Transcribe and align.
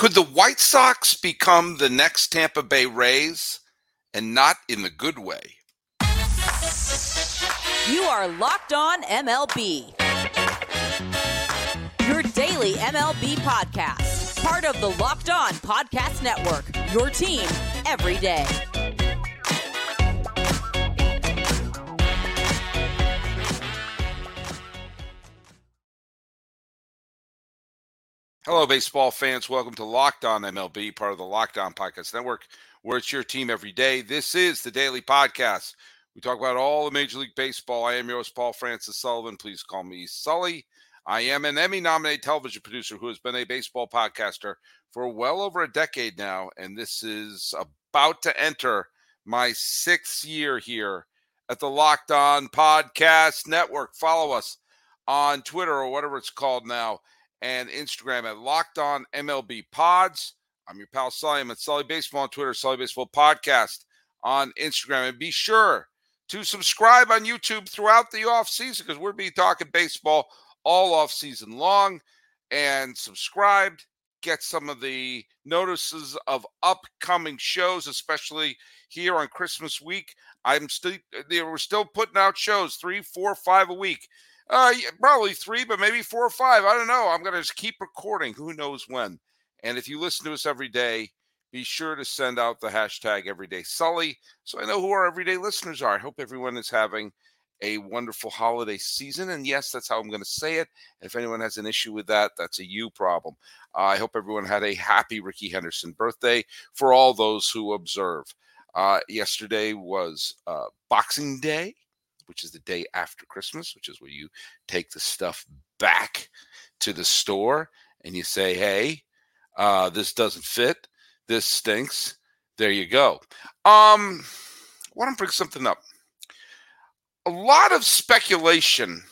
Could 0.00 0.12
the 0.12 0.22
White 0.22 0.60
Sox 0.60 1.12
become 1.12 1.76
the 1.76 1.90
next 1.90 2.28
Tampa 2.28 2.62
Bay 2.62 2.86
Rays 2.86 3.60
and 4.14 4.32
not 4.32 4.56
in 4.66 4.80
the 4.80 4.88
good 4.88 5.18
way? 5.18 5.56
You 7.86 8.00
are 8.04 8.26
Locked 8.26 8.72
On 8.72 9.02
MLB. 9.02 9.92
Your 12.08 12.22
daily 12.22 12.72
MLB 12.76 13.34
podcast. 13.40 14.42
Part 14.42 14.64
of 14.64 14.80
the 14.80 14.88
Locked 14.98 15.28
On 15.28 15.52
Podcast 15.52 16.22
Network. 16.22 16.64
Your 16.94 17.10
team 17.10 17.46
every 17.84 18.16
day. 18.16 18.46
Hello, 28.46 28.66
baseball 28.66 29.10
fans. 29.10 29.50
Welcome 29.50 29.74
to 29.74 29.84
Locked 29.84 30.24
On 30.24 30.40
MLB, 30.40 30.96
part 30.96 31.12
of 31.12 31.18
the 31.18 31.24
Locked 31.24 31.58
On 31.58 31.74
Podcast 31.74 32.14
Network, 32.14 32.46
where 32.80 32.96
it's 32.96 33.12
your 33.12 33.22
team 33.22 33.50
every 33.50 33.70
day. 33.70 34.00
This 34.00 34.34
is 34.34 34.62
the 34.62 34.70
daily 34.70 35.02
podcast. 35.02 35.74
We 36.14 36.22
talk 36.22 36.38
about 36.38 36.56
all 36.56 36.86
the 36.86 36.90
Major 36.90 37.18
League 37.18 37.34
Baseball. 37.36 37.84
I 37.84 37.96
am 37.96 38.08
your 38.08 38.16
host, 38.16 38.34
Paul 38.34 38.54
Francis 38.54 38.96
Sullivan. 38.96 39.36
Please 39.36 39.62
call 39.62 39.84
me 39.84 40.06
Sully. 40.06 40.64
I 41.06 41.20
am 41.20 41.44
an 41.44 41.58
Emmy 41.58 41.82
nominated 41.82 42.22
television 42.22 42.62
producer 42.62 42.96
who 42.96 43.08
has 43.08 43.18
been 43.18 43.36
a 43.36 43.44
baseball 43.44 43.86
podcaster 43.86 44.54
for 44.90 45.06
well 45.12 45.42
over 45.42 45.62
a 45.62 45.70
decade 45.70 46.16
now. 46.16 46.48
And 46.56 46.78
this 46.78 47.02
is 47.02 47.52
about 47.92 48.22
to 48.22 48.42
enter 48.42 48.86
my 49.26 49.52
sixth 49.52 50.24
year 50.24 50.58
here 50.58 51.04
at 51.50 51.60
the 51.60 51.68
Locked 51.68 52.10
On 52.10 52.48
Podcast 52.48 53.46
Network. 53.46 53.94
Follow 53.96 54.32
us 54.32 54.56
on 55.06 55.42
Twitter 55.42 55.74
or 55.74 55.90
whatever 55.90 56.16
it's 56.16 56.30
called 56.30 56.66
now 56.66 57.00
and 57.42 57.68
Instagram 57.68 58.24
at 58.24 58.38
Locked 58.38 58.78
On 58.78 59.04
MLB 59.14 59.64
Pods. 59.72 60.34
I'm 60.68 60.78
your 60.78 60.88
pal 60.92 61.10
Sully. 61.10 61.40
I'm 61.40 61.50
at 61.50 61.58
Sully 61.58 61.84
Baseball 61.84 62.22
on 62.22 62.28
Twitter, 62.28 62.54
Sully 62.54 62.76
Baseball 62.76 63.10
Podcast 63.14 63.84
on 64.22 64.52
Instagram. 64.60 65.08
And 65.08 65.18
be 65.18 65.30
sure 65.30 65.88
to 66.28 66.44
subscribe 66.44 67.10
on 67.10 67.24
YouTube 67.24 67.68
throughout 67.68 68.10
the 68.10 68.24
off 68.24 68.48
season 68.48 68.86
because 68.86 69.00
we'll 69.00 69.12
be 69.12 69.30
talking 69.30 69.68
baseball 69.72 70.28
all 70.64 70.94
off 70.94 71.10
season 71.10 71.58
long. 71.58 72.00
And 72.52 72.96
subscribed, 72.96 73.84
get 74.22 74.42
some 74.42 74.68
of 74.68 74.80
the 74.80 75.24
notices 75.44 76.16
of 76.26 76.46
upcoming 76.62 77.36
shows, 77.38 77.86
especially 77.86 78.56
here 78.88 79.16
on 79.16 79.28
Christmas 79.28 79.80
week. 79.80 80.14
I'm 80.44 80.68
still 80.68 80.96
they 81.28 81.42
were 81.42 81.58
still 81.58 81.84
putting 81.84 82.16
out 82.16 82.36
shows 82.36 82.76
three, 82.76 83.02
four, 83.02 83.34
five 83.34 83.70
a 83.70 83.74
week. 83.74 84.06
Uh, 84.50 84.72
probably 85.00 85.32
three, 85.32 85.64
but 85.64 85.78
maybe 85.78 86.02
four 86.02 86.26
or 86.26 86.30
five. 86.30 86.64
I 86.64 86.74
don't 86.74 86.88
know. 86.88 87.08
I'm 87.08 87.22
going 87.22 87.34
to 87.34 87.40
just 87.40 87.54
keep 87.54 87.76
recording. 87.80 88.34
Who 88.34 88.52
knows 88.52 88.86
when? 88.88 89.20
And 89.62 89.78
if 89.78 89.88
you 89.88 90.00
listen 90.00 90.26
to 90.26 90.32
us 90.32 90.44
every 90.44 90.68
day, 90.68 91.10
be 91.52 91.62
sure 91.62 91.94
to 91.94 92.04
send 92.04 92.38
out 92.38 92.60
the 92.60 92.68
hashtag 92.68 93.26
everyday 93.26 93.62
Sully 93.62 94.18
so 94.44 94.60
I 94.60 94.66
know 94.66 94.80
who 94.80 94.90
our 94.90 95.06
everyday 95.06 95.36
listeners 95.36 95.82
are. 95.82 95.94
I 95.94 95.98
hope 95.98 96.16
everyone 96.18 96.56
is 96.56 96.68
having 96.68 97.12
a 97.62 97.78
wonderful 97.78 98.30
holiday 98.30 98.78
season. 98.78 99.30
And 99.30 99.46
yes, 99.46 99.70
that's 99.70 99.88
how 99.88 100.00
I'm 100.00 100.08
going 100.08 100.22
to 100.22 100.28
say 100.28 100.56
it. 100.56 100.68
If 101.00 101.14
anyone 101.14 101.40
has 101.40 101.56
an 101.56 101.66
issue 101.66 101.92
with 101.92 102.06
that, 102.06 102.32
that's 102.36 102.58
a 102.58 102.68
you 102.68 102.90
problem. 102.90 103.36
Uh, 103.76 103.82
I 103.82 103.96
hope 103.98 104.12
everyone 104.16 104.46
had 104.46 104.64
a 104.64 104.74
happy 104.74 105.20
Ricky 105.20 105.48
Henderson 105.48 105.92
birthday 105.92 106.44
for 106.72 106.92
all 106.92 107.14
those 107.14 107.48
who 107.50 107.74
observe. 107.74 108.24
Uh, 108.74 109.00
yesterday 109.08 109.74
was 109.74 110.34
uh, 110.46 110.66
Boxing 110.88 111.40
Day 111.40 111.74
which 112.30 112.44
is 112.44 112.52
the 112.52 112.60
day 112.60 112.86
after 112.94 113.26
Christmas, 113.26 113.74
which 113.74 113.88
is 113.88 114.00
where 114.00 114.08
you 114.08 114.28
take 114.68 114.88
the 114.90 115.00
stuff 115.00 115.44
back 115.80 116.28
to 116.78 116.92
the 116.92 117.04
store 117.04 117.68
and 118.04 118.14
you 118.14 118.22
say, 118.22 118.54
hey, 118.54 119.02
uh, 119.58 119.90
this 119.90 120.12
doesn't 120.12 120.44
fit. 120.44 120.86
This 121.26 121.44
stinks. 121.44 122.18
There 122.56 122.70
you 122.70 122.86
go. 122.86 123.14
Um, 123.64 124.22
I 124.22 124.92
want 124.94 125.10
to 125.10 125.18
bring 125.18 125.30
something 125.30 125.66
up. 125.66 125.78
A 127.26 127.30
lot 127.30 127.72
of 127.72 127.84
speculation 127.84 129.02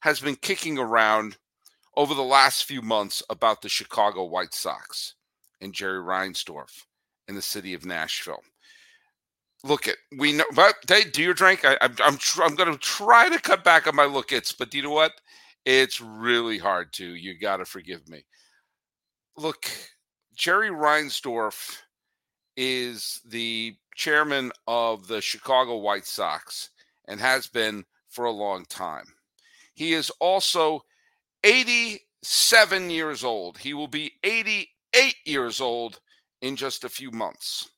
has 0.00 0.20
been 0.20 0.36
kicking 0.36 0.78
around 0.78 1.36
over 1.98 2.14
the 2.14 2.22
last 2.22 2.64
few 2.64 2.80
months 2.80 3.22
about 3.28 3.60
the 3.60 3.68
Chicago 3.68 4.24
White 4.24 4.54
Sox 4.54 5.16
and 5.60 5.74
Jerry 5.74 6.00
Reinsdorf 6.02 6.86
in 7.28 7.34
the 7.34 7.42
city 7.42 7.74
of 7.74 7.84
Nashville 7.84 8.42
look 9.64 9.88
at 9.88 9.96
we 10.18 10.32
know 10.32 10.44
but 10.54 10.76
they 10.86 11.02
do 11.02 11.22
your 11.22 11.34
drink. 11.34 11.64
I, 11.64 11.76
I'm 11.80 11.96
I'm, 12.04 12.16
tr- 12.18 12.44
I'm 12.44 12.54
going 12.54 12.70
to 12.70 12.78
try 12.78 13.28
to 13.28 13.40
cut 13.40 13.64
back 13.64 13.88
on 13.88 13.96
my 13.96 14.04
look 14.04 14.30
its 14.30 14.52
but 14.52 14.70
do 14.70 14.76
you 14.76 14.84
know 14.84 14.90
what? 14.90 15.12
It's 15.64 16.00
really 16.00 16.58
hard 16.58 16.92
to 16.94 17.04
you 17.14 17.36
got 17.38 17.56
to 17.56 17.64
forgive 17.64 18.08
me. 18.08 18.24
Look 19.36 19.68
Jerry 20.36 20.70
Reinsdorf 20.70 21.78
is 22.56 23.20
the 23.26 23.74
chairman 23.96 24.52
of 24.68 25.08
the 25.08 25.20
Chicago 25.20 25.78
White 25.78 26.06
Sox 26.06 26.70
and 27.08 27.18
has 27.20 27.46
been 27.46 27.84
for 28.10 28.26
a 28.26 28.30
long 28.30 28.64
time. 28.66 29.06
He 29.74 29.92
is 29.94 30.10
also 30.20 30.84
87 31.42 32.90
years 32.90 33.24
old. 33.24 33.58
He 33.58 33.74
will 33.74 33.88
be 33.88 34.12
88 34.22 35.14
years 35.24 35.60
old 35.60 36.00
in 36.42 36.54
just 36.54 36.84
a 36.84 36.88
few 36.88 37.10
months 37.10 37.70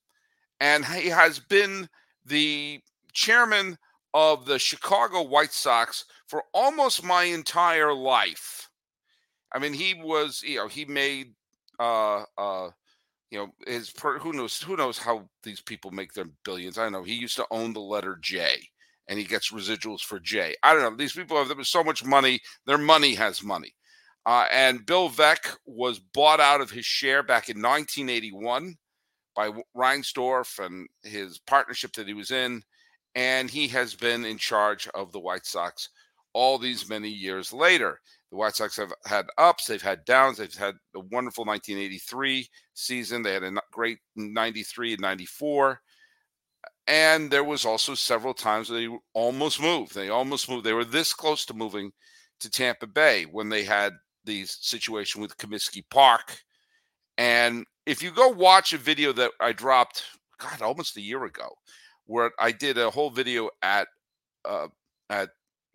and 0.60 0.84
he 0.84 1.08
has 1.08 1.38
been 1.38 1.88
the 2.24 2.80
chairman 3.12 3.78
of 4.14 4.46
the 4.46 4.58
Chicago 4.58 5.22
White 5.22 5.52
Sox 5.52 6.04
for 6.26 6.44
almost 6.52 7.04
my 7.04 7.24
entire 7.24 7.92
life. 7.92 8.70
I 9.52 9.58
mean, 9.58 9.72
he 9.72 9.94
was, 9.94 10.42
you 10.42 10.56
know, 10.56 10.68
he 10.68 10.84
made, 10.84 11.34
uh, 11.78 12.24
uh, 12.36 12.70
you 13.30 13.38
know, 13.38 13.48
his 13.66 13.90
per, 13.90 14.18
who 14.18 14.32
knows 14.32 14.60
who 14.60 14.76
knows 14.76 14.98
how 14.98 15.28
these 15.42 15.60
people 15.60 15.90
make 15.90 16.12
their 16.12 16.28
billions. 16.44 16.78
I 16.78 16.88
know. 16.88 17.02
He 17.02 17.14
used 17.14 17.36
to 17.36 17.46
own 17.50 17.72
the 17.72 17.80
letter 17.80 18.18
J, 18.20 18.56
and 19.08 19.18
he 19.18 19.24
gets 19.24 19.52
residuals 19.52 20.00
for 20.00 20.18
J. 20.18 20.54
I 20.62 20.72
don't 20.72 20.82
know. 20.82 20.96
These 20.96 21.12
people 21.12 21.36
have 21.36 21.48
there 21.48 21.56
was 21.56 21.68
so 21.68 21.84
much 21.84 22.04
money. 22.04 22.40
Their 22.66 22.78
money 22.78 23.14
has 23.14 23.42
money. 23.42 23.74
Uh, 24.24 24.46
and 24.52 24.84
Bill 24.84 25.08
Veeck 25.08 25.56
was 25.66 26.00
bought 26.00 26.40
out 26.40 26.60
of 26.60 26.70
his 26.70 26.84
share 26.84 27.22
back 27.22 27.48
in 27.48 27.62
1981 27.62 28.76
by 29.36 29.50
Reinsdorf 29.76 30.64
and 30.64 30.88
his 31.02 31.38
partnership 31.38 31.92
that 31.92 32.08
he 32.08 32.14
was 32.14 32.30
in. 32.30 32.62
And 33.14 33.50
he 33.50 33.68
has 33.68 33.94
been 33.94 34.24
in 34.24 34.38
charge 34.38 34.88
of 34.94 35.12
the 35.12 35.20
White 35.20 35.46
Sox 35.46 35.88
all 36.32 36.58
these 36.58 36.88
many 36.88 37.08
years 37.08 37.52
later. 37.52 38.00
The 38.30 38.36
White 38.36 38.56
Sox 38.56 38.76
have 38.76 38.92
had 39.06 39.26
ups, 39.38 39.66
they've 39.66 39.80
had 39.80 40.04
downs, 40.04 40.38
they've 40.38 40.52
had 40.52 40.74
a 40.94 41.00
wonderful 41.00 41.44
1983 41.44 42.46
season, 42.74 43.22
they 43.22 43.32
had 43.32 43.42
a 43.42 43.52
great 43.72 43.98
93 44.16 44.94
and 44.94 45.00
94. 45.00 45.80
And 46.88 47.30
there 47.30 47.44
was 47.44 47.64
also 47.64 47.94
several 47.94 48.34
times 48.34 48.68
they 48.68 48.88
almost 49.12 49.60
moved. 49.60 49.94
They 49.94 50.08
almost 50.08 50.48
moved. 50.48 50.64
They 50.64 50.72
were 50.72 50.84
this 50.84 51.12
close 51.12 51.44
to 51.46 51.54
moving 51.54 51.92
to 52.40 52.50
Tampa 52.50 52.86
Bay 52.86 53.24
when 53.24 53.48
they 53.48 53.64
had 53.64 53.94
the 54.24 54.44
situation 54.44 55.20
with 55.20 55.36
Comiskey 55.38 55.82
Park. 55.90 56.38
And 57.18 57.64
if 57.86 58.02
you 58.02 58.10
go 58.10 58.28
watch 58.28 58.72
a 58.72 58.78
video 58.78 59.12
that 59.12 59.30
I 59.40 59.52
dropped, 59.52 60.02
God, 60.38 60.60
almost 60.62 60.96
a 60.96 61.02
year 61.02 61.24
ago, 61.24 61.48
where 62.04 62.30
I 62.38 62.52
did 62.52 62.78
a 62.78 62.90
whole 62.90 63.10
video 63.10 63.50
at 63.62 63.88
uh, 64.44 64.68
at 65.10 65.30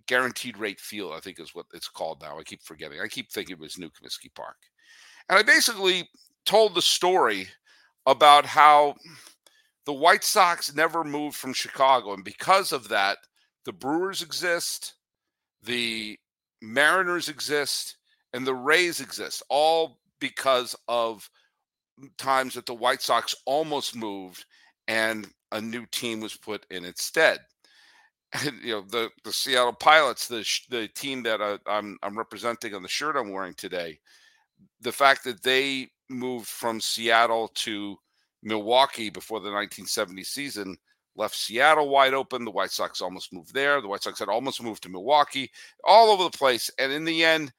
Guaranteed 0.08 0.58
Rate 0.58 0.80
Field, 0.80 1.14
I 1.14 1.20
think 1.20 1.40
is 1.40 1.56
what 1.56 1.66
it's 1.74 1.88
called 1.88 2.22
now. 2.22 2.40
I 2.40 2.44
keep 2.44 2.62
forgetting. 2.64 3.00
I 3.02 3.08
keep 3.08 3.32
thinking 3.32 3.54
it 3.54 3.60
was 3.60 3.78
New 3.78 3.90
Comiskey 3.90 4.34
Park, 4.36 4.58
and 5.30 5.40
I 5.40 5.44
basically 5.44 6.08
told 6.46 6.76
the 6.76 6.82
story 6.82 7.48
about 8.06 8.46
how 8.46 8.96
the 9.86 9.94
White 9.94 10.24
Sox 10.24 10.74
never 10.76 11.04
moved 11.04 11.36
from 11.36 11.54
Chicago, 11.54 12.14
and 12.14 12.24
because 12.24 12.72
of 12.72 12.88
that, 12.90 13.18
the 13.66 13.74
Brewers 13.74 14.22
exist, 14.22 14.96
the 15.64 16.18
Mariners 16.62 17.30
exist, 17.30 17.98
and 18.34 18.46
the 18.46 18.54
Rays 18.54 19.02
exist, 19.02 19.44
all 19.50 20.00
because 20.22 20.74
of 20.88 21.30
times 22.18 22.54
that 22.54 22.66
the 22.66 22.74
White 22.74 23.02
Sox 23.02 23.36
almost 23.46 23.96
moved 23.96 24.46
and 24.88 25.28
a 25.52 25.60
new 25.60 25.86
team 25.88 26.22
was 26.22 26.38
put 26.38 26.66
in 26.72 26.86
its 26.86 27.04
stead. 27.04 27.40
And, 28.46 28.64
you 28.64 28.72
know 28.72 28.82
the 28.82 29.10
the 29.26 29.34
Seattle 29.34 29.74
Pilots, 29.74 30.30
the 30.30 30.48
the 30.70 30.88
team 30.88 31.22
that 31.24 31.42
I, 31.42 31.58
I'm 31.68 31.98
I'm 32.02 32.18
representing 32.18 32.74
on 32.74 32.82
the 32.82 32.88
shirt 32.88 33.18
I'm 33.18 33.30
wearing 33.30 33.56
today. 33.56 34.00
The 34.80 34.92
fact 34.94 35.26
that 35.26 35.44
they 35.44 35.90
moved 36.10 36.48
from 36.48 36.80
Seattle 36.80 37.50
to 37.56 37.98
Milwaukee 38.42 39.10
before 39.10 39.40
the 39.40 39.52
1970 39.52 40.24
season 40.24 40.78
left 41.16 41.36
Seattle 41.36 41.90
wide 41.90 42.14
open. 42.14 42.46
The 42.46 42.52
White 42.52 42.72
Sox 42.72 43.02
almost 43.02 43.34
moved 43.34 43.54
there. 43.54 43.82
The 43.82 43.88
White 43.88 44.04
Sox 44.04 44.20
had 44.20 44.30
almost 44.30 44.64
moved 44.64 44.84
to 44.84 44.90
Milwaukee, 44.90 45.52
all 45.84 46.10
over 46.10 46.24
the 46.24 46.38
place. 46.38 46.72
And 46.80 46.92
in 46.92 47.04
the 47.04 47.24
end, 47.24 47.52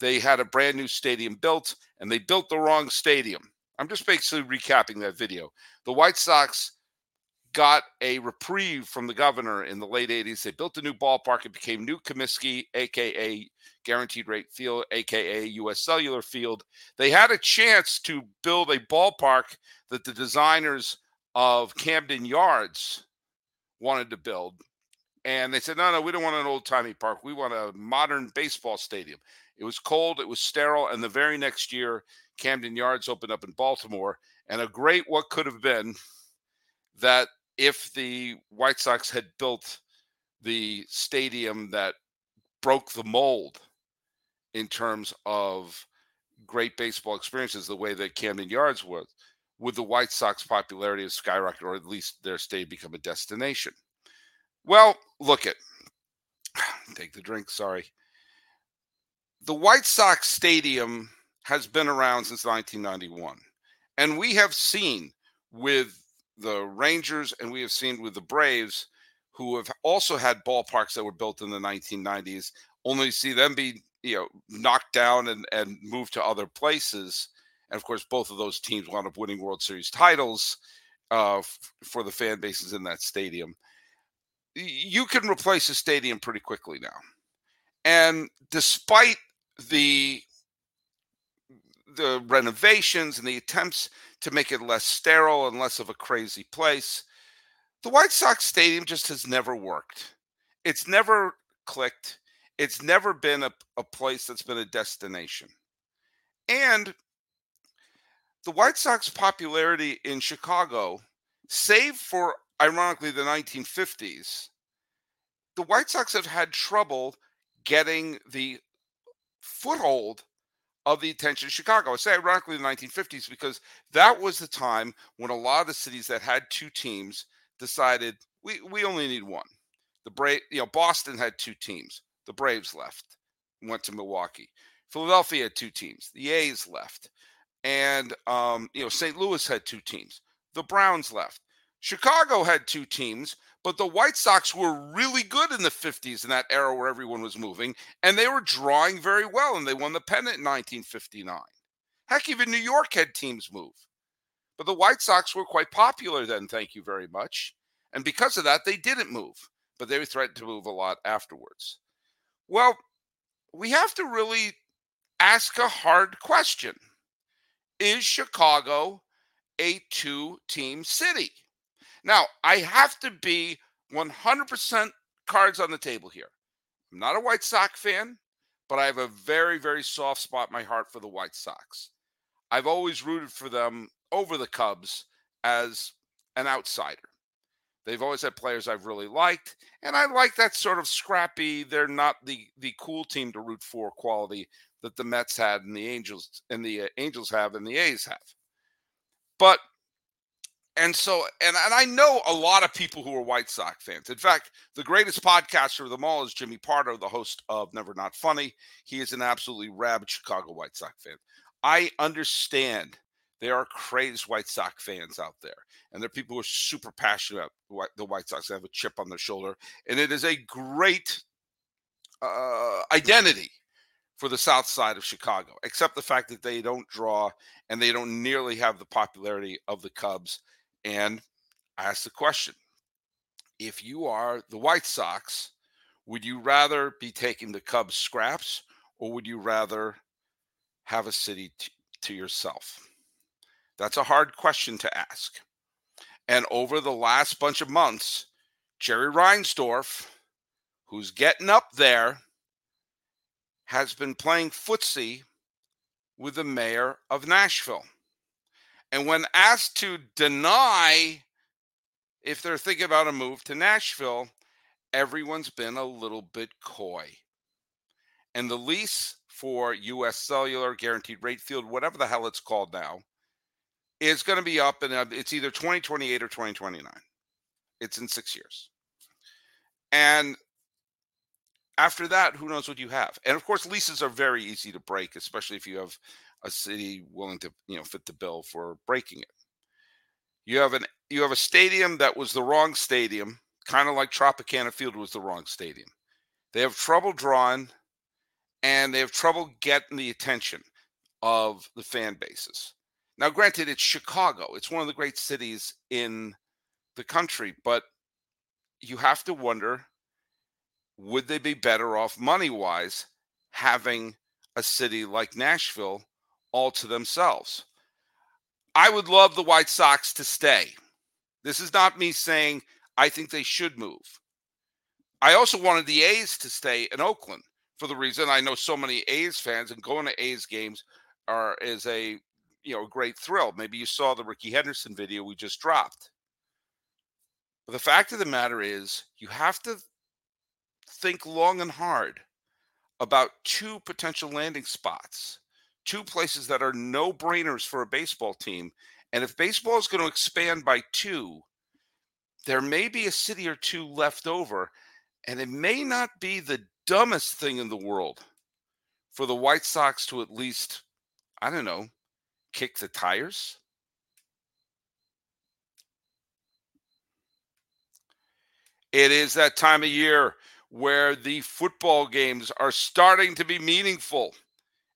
they 0.00 0.18
had 0.18 0.40
a 0.40 0.44
brand 0.44 0.76
new 0.76 0.88
stadium 0.88 1.36
built, 1.36 1.74
and 2.00 2.10
they 2.10 2.18
built 2.18 2.48
the 2.48 2.58
wrong 2.58 2.90
stadium. 2.90 3.42
I'm 3.78 3.88
just 3.88 4.06
basically 4.06 4.58
recapping 4.58 5.00
that 5.00 5.18
video. 5.18 5.50
The 5.84 5.92
White 5.92 6.16
Sox 6.16 6.72
got 7.54 7.84
a 8.00 8.18
reprieve 8.18 8.86
from 8.86 9.06
the 9.06 9.14
governor 9.14 9.64
in 9.64 9.78
the 9.78 9.86
late 9.86 10.10
80s. 10.10 10.42
They 10.42 10.50
built 10.50 10.76
a 10.76 10.82
new 10.82 10.92
ballpark. 10.92 11.46
It 11.46 11.52
became 11.52 11.84
New 11.84 11.98
Comiskey, 12.00 12.64
aka 12.74 13.48
Guaranteed 13.84 14.28
Rate 14.28 14.50
Field, 14.52 14.84
aka 14.90 15.46
US 15.46 15.80
Cellular 15.80 16.22
Field. 16.22 16.64
They 16.98 17.10
had 17.10 17.30
a 17.30 17.38
chance 17.38 18.00
to 18.00 18.22
build 18.42 18.70
a 18.70 18.80
ballpark 18.80 19.56
that 19.90 20.04
the 20.04 20.12
designers 20.12 20.98
of 21.34 21.74
Camden 21.76 22.24
Yards 22.24 23.04
wanted 23.80 24.10
to 24.10 24.16
build. 24.16 24.54
And 25.24 25.54
they 25.54 25.60
said, 25.60 25.78
no, 25.78 25.90
no, 25.90 26.00
we 26.00 26.12
don't 26.12 26.22
want 26.22 26.36
an 26.36 26.46
old 26.46 26.66
timey 26.66 26.92
park. 26.92 27.24
We 27.24 27.32
want 27.32 27.54
a 27.54 27.72
modern 27.74 28.30
baseball 28.34 28.76
stadium. 28.76 29.18
It 29.58 29.64
was 29.64 29.78
cold, 29.78 30.20
it 30.20 30.28
was 30.28 30.40
sterile. 30.40 30.88
And 30.88 31.02
the 31.02 31.08
very 31.08 31.38
next 31.38 31.72
year, 31.72 32.04
Camden 32.38 32.76
Yards 32.76 33.08
opened 33.08 33.32
up 33.32 33.44
in 33.44 33.52
Baltimore. 33.52 34.18
And 34.48 34.60
a 34.60 34.66
great 34.66 35.04
what 35.06 35.30
could 35.30 35.46
have 35.46 35.62
been 35.62 35.94
that 37.00 37.28
if 37.56 37.92
the 37.94 38.36
White 38.50 38.80
Sox 38.80 39.10
had 39.10 39.26
built 39.38 39.80
the 40.42 40.84
stadium 40.88 41.70
that 41.70 41.94
broke 42.60 42.92
the 42.92 43.04
mold 43.04 43.60
in 44.52 44.68
terms 44.68 45.14
of 45.24 45.86
great 46.46 46.76
baseball 46.76 47.14
experiences, 47.14 47.66
the 47.66 47.76
way 47.76 47.94
that 47.94 48.14
Camden 48.14 48.48
Yards 48.48 48.84
was, 48.84 49.06
would 49.58 49.74
the 49.74 49.82
White 49.82 50.12
Sox 50.12 50.46
popularity 50.46 51.04
have 51.04 51.12
skyrocketed, 51.12 51.62
or 51.62 51.74
at 51.74 51.86
least 51.86 52.22
their 52.22 52.38
stay 52.38 52.64
become 52.64 52.94
a 52.94 52.98
destination? 52.98 53.72
Well, 54.64 54.96
look 55.20 55.46
at 55.46 55.56
take 56.94 57.12
the 57.12 57.22
drink. 57.22 57.50
Sorry. 57.50 57.84
The 59.46 59.54
White 59.54 59.84
Sox 59.84 60.30
Stadium 60.30 61.10
has 61.42 61.66
been 61.66 61.86
around 61.86 62.24
since 62.24 62.46
1991, 62.46 63.36
and 63.98 64.16
we 64.16 64.34
have 64.36 64.54
seen 64.54 65.12
with 65.52 65.98
the 66.38 66.62
Rangers 66.62 67.34
and 67.38 67.52
we 67.52 67.60
have 67.60 67.70
seen 67.70 68.00
with 68.00 68.14
the 68.14 68.22
Braves, 68.22 68.86
who 69.32 69.56
have 69.58 69.70
also 69.82 70.16
had 70.16 70.44
ballparks 70.46 70.94
that 70.94 71.04
were 71.04 71.12
built 71.12 71.42
in 71.42 71.50
the 71.50 71.58
1990s, 71.58 72.52
only 72.86 73.10
see 73.10 73.34
them 73.34 73.54
be 73.54 73.82
you 74.02 74.16
know 74.16 74.28
knocked 74.48 74.94
down 74.94 75.28
and 75.28 75.44
and 75.52 75.76
moved 75.82 76.14
to 76.14 76.24
other 76.24 76.46
places. 76.46 77.28
And 77.70 77.76
of 77.76 77.84
course, 77.84 78.06
both 78.08 78.30
of 78.30 78.38
those 78.38 78.60
teams 78.60 78.88
wound 78.88 79.06
up 79.06 79.18
winning 79.18 79.42
World 79.42 79.62
Series 79.62 79.90
titles 79.90 80.56
uh, 81.10 81.38
f- 81.40 81.58
for 81.82 82.02
the 82.02 82.10
fan 82.10 82.40
bases 82.40 82.72
in 82.72 82.82
that 82.84 83.02
stadium. 83.02 83.54
You 84.54 85.04
can 85.04 85.28
replace 85.28 85.68
a 85.68 85.74
stadium 85.74 86.18
pretty 86.18 86.40
quickly 86.40 86.78
now, 86.78 86.96
and 87.84 88.30
despite 88.50 89.16
the 89.68 90.22
the 91.96 92.22
renovations 92.26 93.18
and 93.18 93.28
the 93.28 93.36
attempts 93.36 93.88
to 94.20 94.30
make 94.30 94.50
it 94.50 94.60
less 94.60 94.84
sterile 94.84 95.46
and 95.46 95.58
less 95.58 95.78
of 95.78 95.88
a 95.88 95.94
crazy 95.94 96.44
place. 96.50 97.04
The 97.82 97.90
White 97.90 98.10
Sox 98.10 98.44
Stadium 98.44 98.84
just 98.84 99.08
has 99.08 99.26
never 99.26 99.54
worked. 99.54 100.14
It's 100.64 100.88
never 100.88 101.34
clicked. 101.66 102.18
It's 102.58 102.82
never 102.82 103.12
been 103.12 103.42
a, 103.42 103.52
a 103.76 103.84
place 103.84 104.26
that's 104.26 104.42
been 104.42 104.58
a 104.58 104.64
destination. 104.64 105.48
And 106.48 106.94
the 108.44 108.50
White 108.50 108.76
Sox 108.76 109.08
popularity 109.08 110.00
in 110.04 110.20
Chicago, 110.20 111.00
save 111.48 111.94
for 111.94 112.34
ironically 112.60 113.10
the 113.10 113.22
1950s, 113.22 114.48
the 115.56 115.62
White 115.62 115.90
Sox 115.90 116.12
have 116.12 116.26
had 116.26 116.52
trouble 116.52 117.14
getting 117.64 118.18
the 118.30 118.58
foothold 119.44 120.24
of 120.86 121.00
the 121.00 121.10
attention 121.10 121.46
of 121.46 121.52
Chicago. 121.52 121.92
I 121.92 121.96
say 121.96 122.14
ironically 122.14 122.56
the 122.56 122.62
1950s 122.64 123.28
because 123.28 123.60
that 123.92 124.18
was 124.18 124.38
the 124.38 124.46
time 124.46 124.94
when 125.16 125.30
a 125.30 125.36
lot 125.36 125.62
of 125.62 125.66
the 125.66 125.74
cities 125.74 126.06
that 126.08 126.22
had 126.22 126.44
two 126.50 126.70
teams 126.70 127.26
decided 127.58 128.16
we, 128.42 128.60
we 128.60 128.84
only 128.84 129.06
need 129.06 129.22
one. 129.22 129.46
The 130.04 130.10
Brave, 130.10 130.40
you 130.50 130.58
know, 130.58 130.66
Boston 130.66 131.16
had 131.16 131.38
two 131.38 131.54
teams. 131.54 132.02
The 132.26 132.32
Braves 132.32 132.74
left, 132.74 133.16
went 133.62 133.82
to 133.84 133.94
Milwaukee. 133.94 134.50
Philadelphia 134.90 135.44
had 135.44 135.56
two 135.56 135.70
teams. 135.70 136.10
The 136.14 136.30
A's 136.30 136.68
left, 136.68 137.10
and 137.64 138.12
um, 138.26 138.68
you 138.74 138.82
know, 138.82 138.88
St. 138.90 139.16
Louis 139.16 139.46
had 139.46 139.64
two 139.64 139.80
teams. 139.80 140.20
The 140.54 140.62
Browns 140.62 141.12
left. 141.12 141.40
Chicago 141.80 142.44
had 142.44 142.66
two 142.66 142.84
teams, 142.84 143.36
but 143.64 143.78
the 143.78 143.86
White 143.86 144.16
Sox 144.16 144.54
were 144.54 144.92
really 144.92 145.22
good 145.22 145.50
in 145.50 145.62
the 145.62 145.70
50s 145.70 146.22
in 146.22 146.30
that 146.30 146.44
era 146.50 146.76
where 146.76 146.86
everyone 146.86 147.22
was 147.22 147.38
moving, 147.38 147.74
and 148.02 148.16
they 148.16 148.28
were 148.28 148.42
drawing 148.42 149.00
very 149.00 149.24
well, 149.24 149.56
and 149.56 149.66
they 149.66 149.72
won 149.72 149.94
the 149.94 150.00
pennant 150.02 150.36
in 150.36 150.44
1959. 150.44 151.40
Heck, 152.06 152.28
even 152.28 152.50
New 152.50 152.58
York 152.58 152.92
had 152.92 153.14
teams 153.14 153.48
move. 153.50 153.72
But 154.58 154.66
the 154.66 154.74
White 154.74 155.00
Sox 155.00 155.34
were 155.34 155.46
quite 155.46 155.70
popular 155.70 156.26
then, 156.26 156.46
thank 156.46 156.74
you 156.74 156.82
very 156.82 157.08
much. 157.08 157.56
And 157.94 158.04
because 158.04 158.36
of 158.36 158.44
that, 158.44 158.60
they 158.66 158.76
didn't 158.76 159.10
move, 159.10 159.34
but 159.78 159.88
they 159.88 159.98
were 159.98 160.04
threatened 160.04 160.36
to 160.36 160.46
move 160.46 160.66
a 160.66 160.70
lot 160.70 160.98
afterwards. 161.06 161.78
Well, 162.46 162.76
we 163.54 163.70
have 163.70 163.94
to 163.94 164.04
really 164.04 164.52
ask 165.20 165.58
a 165.58 165.68
hard 165.68 166.18
question 166.20 166.74
Is 167.80 168.04
Chicago 168.04 169.02
a 169.58 169.80
two 169.90 170.38
team 170.48 170.84
city? 170.84 171.30
Now, 172.04 172.26
I 172.42 172.56
have 172.56 172.98
to 173.00 173.10
be 173.10 173.58
100% 173.92 174.90
cards 175.26 175.58
on 175.58 175.70
the 175.70 175.78
table 175.78 176.08
here. 176.10 176.28
I'm 176.92 176.98
not 176.98 177.16
a 177.16 177.20
White 177.20 177.42
Sox 177.42 177.80
fan, 177.80 178.18
but 178.68 178.78
I 178.78 178.86
have 178.86 178.98
a 178.98 179.08
very, 179.08 179.58
very 179.58 179.82
soft 179.82 180.20
spot 180.20 180.48
in 180.48 180.52
my 180.52 180.62
heart 180.62 180.92
for 180.92 181.00
the 181.00 181.08
White 181.08 181.34
Sox. 181.34 181.90
I've 182.50 182.66
always 182.66 183.04
rooted 183.04 183.32
for 183.32 183.48
them 183.48 183.88
over 184.12 184.36
the 184.36 184.46
Cubs 184.46 185.06
as 185.42 185.92
an 186.36 186.46
outsider. 186.46 187.08
They've 187.84 188.02
always 188.02 188.22
had 188.22 188.36
players 188.36 188.66
I've 188.66 188.86
really 188.86 189.08
liked, 189.08 189.56
and 189.82 189.94
I 189.94 190.06
like 190.06 190.36
that 190.36 190.54
sort 190.54 190.78
of 190.78 190.86
scrappy. 190.86 191.64
They're 191.64 191.86
not 191.86 192.16
the 192.24 192.46
the 192.58 192.72
cool 192.80 193.04
team 193.04 193.30
to 193.32 193.40
root 193.40 193.62
for 193.62 193.90
quality 193.90 194.48
that 194.82 194.96
the 194.96 195.04
Mets 195.04 195.36
had 195.36 195.62
and 195.62 195.76
the 195.76 195.86
Angels 195.86 196.42
and 196.48 196.64
the 196.64 196.82
uh, 196.82 196.88
Angels 196.96 197.28
have 197.28 197.54
and 197.54 197.66
the 197.66 197.76
A's 197.76 198.06
have. 198.06 198.22
But 199.38 199.58
and 200.76 200.94
so, 200.94 201.24
and, 201.40 201.56
and 201.64 201.72
I 201.72 201.84
know 201.84 202.20
a 202.26 202.32
lot 202.32 202.64
of 202.64 202.74
people 202.74 203.02
who 203.02 203.14
are 203.14 203.22
White 203.22 203.48
Sox 203.48 203.84
fans. 203.84 204.10
In 204.10 204.16
fact, 204.16 204.50
the 204.74 204.82
greatest 204.82 205.22
podcaster 205.22 205.80
of 205.80 205.90
them 205.90 206.04
all 206.04 206.24
is 206.24 206.34
Jimmy 206.34 206.58
Pardo, 206.58 206.96
the 206.96 207.08
host 207.08 207.42
of 207.48 207.72
Never 207.72 207.94
Not 207.94 208.14
Funny. 208.14 208.54
He 208.84 209.00
is 209.00 209.12
an 209.12 209.22
absolutely 209.22 209.68
rabid 209.70 210.10
Chicago 210.10 210.52
White 210.52 210.76
Sox 210.76 210.94
fan. 211.02 211.16
I 211.62 211.90
understand 211.98 212.98
there 213.40 213.56
are 213.56 213.66
crazed 213.66 214.24
White 214.24 214.48
Sox 214.48 214.82
fans 214.82 215.18
out 215.18 215.34
there, 215.42 215.52
and 215.92 216.02
there 216.02 216.06
are 216.06 216.10
people 216.10 216.34
who 216.34 216.40
are 216.40 216.44
super 216.44 216.90
passionate 216.92 217.48
about 217.70 217.88
the 217.96 218.04
White 218.04 218.28
Sox. 218.28 218.48
They 218.48 218.54
have 218.54 218.64
a 218.64 218.68
chip 218.72 218.94
on 218.98 219.08
their 219.08 219.18
shoulder, 219.18 219.56
and 219.88 220.00
it 220.00 220.10
is 220.10 220.24
a 220.24 220.36
great 220.36 221.22
uh, 222.20 222.80
identity 222.92 223.50
for 224.16 224.28
the 224.28 224.38
south 224.38 224.66
side 224.66 224.96
of 224.96 225.04
Chicago, 225.04 225.52
except 225.62 225.94
the 225.94 226.02
fact 226.02 226.28
that 226.30 226.42
they 226.42 226.62
don't 226.62 226.88
draw 226.88 227.30
and 227.68 227.80
they 227.80 227.92
don't 227.92 228.22
nearly 228.22 228.56
have 228.56 228.78
the 228.78 228.86
popularity 228.86 229.58
of 229.68 229.82
the 229.82 229.90
Cubs 229.90 230.40
and 230.84 231.20
I 231.78 231.84
ask 231.84 232.04
the 232.04 232.10
question 232.10 232.54
if 233.58 233.84
you 233.84 234.06
are 234.06 234.42
the 234.50 234.58
White 234.58 234.86
Sox, 234.86 235.50
would 236.06 236.24
you 236.24 236.38
rather 236.40 236.94
be 237.00 237.10
taking 237.10 237.52
the 237.52 237.60
Cubs 237.60 237.94
scraps 237.94 238.62
or 238.98 239.12
would 239.12 239.26
you 239.26 239.38
rather 239.38 239.96
have 240.84 241.06
a 241.06 241.12
city 241.12 241.52
t- 241.58 241.70
to 242.02 242.14
yourself? 242.14 242.86
That's 243.78 243.96
a 243.96 244.02
hard 244.02 244.36
question 244.36 244.78
to 244.78 244.98
ask. 244.98 245.40
And 246.28 246.46
over 246.50 246.80
the 246.80 246.92
last 246.92 247.38
bunch 247.38 247.60
of 247.60 247.70
months, 247.70 248.26
Jerry 248.78 249.12
Reinsdorf, 249.12 250.08
who's 250.86 251.10
getting 251.10 251.50
up 251.50 251.72
there, 251.72 252.18
has 253.66 253.94
been 253.94 254.14
playing 254.14 254.50
footsie 254.50 255.22
with 256.18 256.34
the 256.36 256.44
mayor 256.44 256.98
of 257.10 257.26
Nashville. 257.26 257.84
And 258.94 259.06
when 259.06 259.24
asked 259.34 259.76
to 259.78 259.98
deny 260.14 261.20
if 262.22 262.40
they're 262.40 262.56
thinking 262.56 262.84
about 262.84 263.08
a 263.08 263.12
move 263.12 263.42
to 263.42 263.56
Nashville, 263.56 264.28
everyone's 264.92 265.50
been 265.50 265.76
a 265.76 265.84
little 265.84 266.22
bit 266.22 266.50
coy. 266.62 267.08
And 268.36 268.48
the 268.48 268.56
lease 268.56 269.16
for 269.26 269.74
US 269.74 270.14
Cellular 270.14 270.76
Guaranteed 270.76 271.18
Rate 271.22 271.40
Field, 271.40 271.64
whatever 271.64 271.98
the 271.98 272.06
hell 272.06 272.28
it's 272.28 272.38
called 272.38 272.72
now, 272.72 273.00
is 273.98 274.22
going 274.22 274.38
to 274.38 274.44
be 274.44 274.60
up 274.60 274.84
and 274.84 274.92
it's 275.12 275.32
either 275.32 275.50
2028 275.50 276.22
or 276.22 276.28
2029. 276.28 276.88
It's 277.80 277.98
in 277.98 278.06
six 278.06 278.36
years. 278.36 278.70
And 279.90 280.36
after 281.78 282.06
that, 282.06 282.36
who 282.36 282.48
knows 282.48 282.68
what 282.68 282.78
you 282.78 282.90
have? 282.90 283.18
And 283.26 283.34
of 283.34 283.44
course, 283.44 283.66
leases 283.66 284.02
are 284.02 284.08
very 284.08 284.44
easy 284.44 284.70
to 284.70 284.78
break, 284.78 285.16
especially 285.16 285.56
if 285.56 285.66
you 285.66 285.78
have 285.78 285.98
a 286.44 286.50
city 286.50 287.04
willing 287.10 287.38
to 287.40 287.50
you 287.66 287.76
know 287.76 287.82
fit 287.82 288.06
the 288.06 288.12
bill 288.12 288.42
for 288.42 288.78
breaking 288.86 289.20
it. 289.20 289.32
You 290.46 290.58
have 290.58 290.74
an 290.74 290.84
you 291.10 291.22
have 291.22 291.32
a 291.32 291.36
stadium 291.36 291.98
that 291.98 292.16
was 292.16 292.32
the 292.32 292.42
wrong 292.42 292.74
stadium, 292.74 293.38
kind 293.66 293.88
of 293.88 293.94
like 293.94 294.10
Tropicana 294.10 294.72
Field 294.72 294.96
was 294.96 295.10
the 295.10 295.20
wrong 295.20 295.44
stadium. 295.46 295.88
They 296.52 296.60
have 296.60 296.76
trouble 296.76 297.12
drawing, 297.12 297.68
and 298.62 298.94
they 298.94 299.00
have 299.00 299.10
trouble 299.10 299.50
getting 299.60 299.96
the 299.96 300.10
attention 300.10 300.62
of 301.22 301.68
the 301.74 301.82
fan 301.82 302.16
bases. 302.20 302.74
Now, 303.16 303.30
granted, 303.30 303.68
it's 303.68 303.82
Chicago. 303.82 304.54
It's 304.54 304.70
one 304.70 304.80
of 304.80 304.86
the 304.86 304.92
great 304.92 305.18
cities 305.18 305.74
in 305.90 306.34
the 306.96 307.04
country. 307.04 307.54
But 307.64 307.84
you 308.80 308.96
have 308.98 309.24
to 309.24 309.34
wonder 309.34 309.86
would 310.96 311.26
they 311.26 311.38
be 311.38 311.54
better 311.54 311.96
off 311.96 312.20
money 312.20 312.50
wise 312.50 313.06
having 313.50 314.14
a 314.56 314.62
city 314.62 315.04
like 315.04 315.36
Nashville 315.36 316.02
all 316.54 316.70
to 316.70 316.86
themselves? 316.86 317.64
I 318.76 318.88
would 318.88 319.08
love 319.08 319.34
the 319.34 319.42
White 319.42 319.68
Sox 319.68 320.14
to 320.14 320.24
stay. 320.24 320.68
This 321.42 321.60
is 321.60 321.72
not 321.72 321.98
me 321.98 322.12
saying 322.12 322.62
I 322.96 323.08
think 323.08 323.28
they 323.28 323.42
should 323.42 323.76
move. 323.76 324.20
I 325.20 325.34
also 325.34 325.60
wanted 325.60 325.86
the 325.86 326.02
A's 326.02 326.38
to 326.38 326.48
stay 326.48 326.88
in 326.92 327.00
Oakland 327.00 327.42
for 327.78 327.88
the 327.88 327.96
reason 327.96 328.28
I 328.28 328.40
know 328.40 328.54
so 328.54 328.76
many 328.76 329.00
A's 329.08 329.38
fans 329.38 329.70
and 329.70 329.82
going 329.82 330.06
to 330.06 330.22
A's 330.22 330.46
games 330.46 330.84
are 331.26 331.56
is 331.60 331.86
a 331.86 332.18
you 332.62 332.74
know 332.74 332.84
a 332.84 332.88
great 332.88 333.18
thrill. 333.18 333.52
Maybe 333.56 333.76
you 333.76 333.86
saw 333.86 334.14
the 334.14 334.24
Ricky 334.24 334.50
Henderson 334.50 334.94
video 334.94 335.24
we 335.24 335.34
just 335.34 335.60
dropped. 335.60 336.10
But 337.66 337.72
the 337.72 337.78
fact 337.78 338.12
of 338.12 338.18
the 338.18 338.26
matter 338.26 338.62
is 338.62 339.04
you 339.18 339.28
have 339.28 339.60
to 339.62 339.76
think 340.88 341.26
long 341.26 341.60
and 341.60 341.70
hard 341.70 342.20
about 343.00 343.30
two 343.42 343.80
potential 343.80 344.30
landing 344.30 344.64
spots, 344.64 345.38
two 345.84 346.04
places 346.04 346.46
that 346.48 346.62
are 346.62 346.72
no 346.72 347.12
brainers 347.12 347.66
for 347.66 347.82
a 347.82 347.86
baseball 347.86 348.34
team. 348.34 348.72
And 349.12 349.22
if 349.22 349.36
baseball 349.36 349.78
is 349.78 349.86
going 349.86 350.02
to 350.02 350.08
expand 350.08 350.64
by 350.64 350.82
two, 350.92 351.40
there 352.46 352.60
may 352.60 352.88
be 352.88 353.06
a 353.06 353.12
city 353.12 353.48
or 353.48 353.56
two 353.56 353.86
left 353.86 354.26
over. 354.26 354.70
And 355.26 355.40
it 355.40 355.48
may 355.48 355.84
not 355.84 356.10
be 356.20 356.40
the 356.40 356.60
dumbest 356.86 357.34
thing 357.34 357.58
in 357.58 357.68
the 357.68 357.76
world 357.76 358.20
for 359.12 359.26
the 359.26 359.34
White 359.34 359.64
Sox 359.64 360.06
to 360.06 360.20
at 360.20 360.30
least, 360.30 360.82
I 361.40 361.50
don't 361.50 361.64
know, 361.64 361.86
kick 362.52 362.78
the 362.78 362.88
tires. 362.88 363.58
It 368.92 369.10
is 369.10 369.34
that 369.34 369.56
time 369.56 369.82
of 369.82 369.88
year 369.88 370.36
where 370.68 371.16
the 371.16 371.40
football 371.40 372.06
games 372.06 372.52
are 372.58 372.70
starting 372.70 373.34
to 373.36 373.44
be 373.44 373.58
meaningful. 373.58 374.34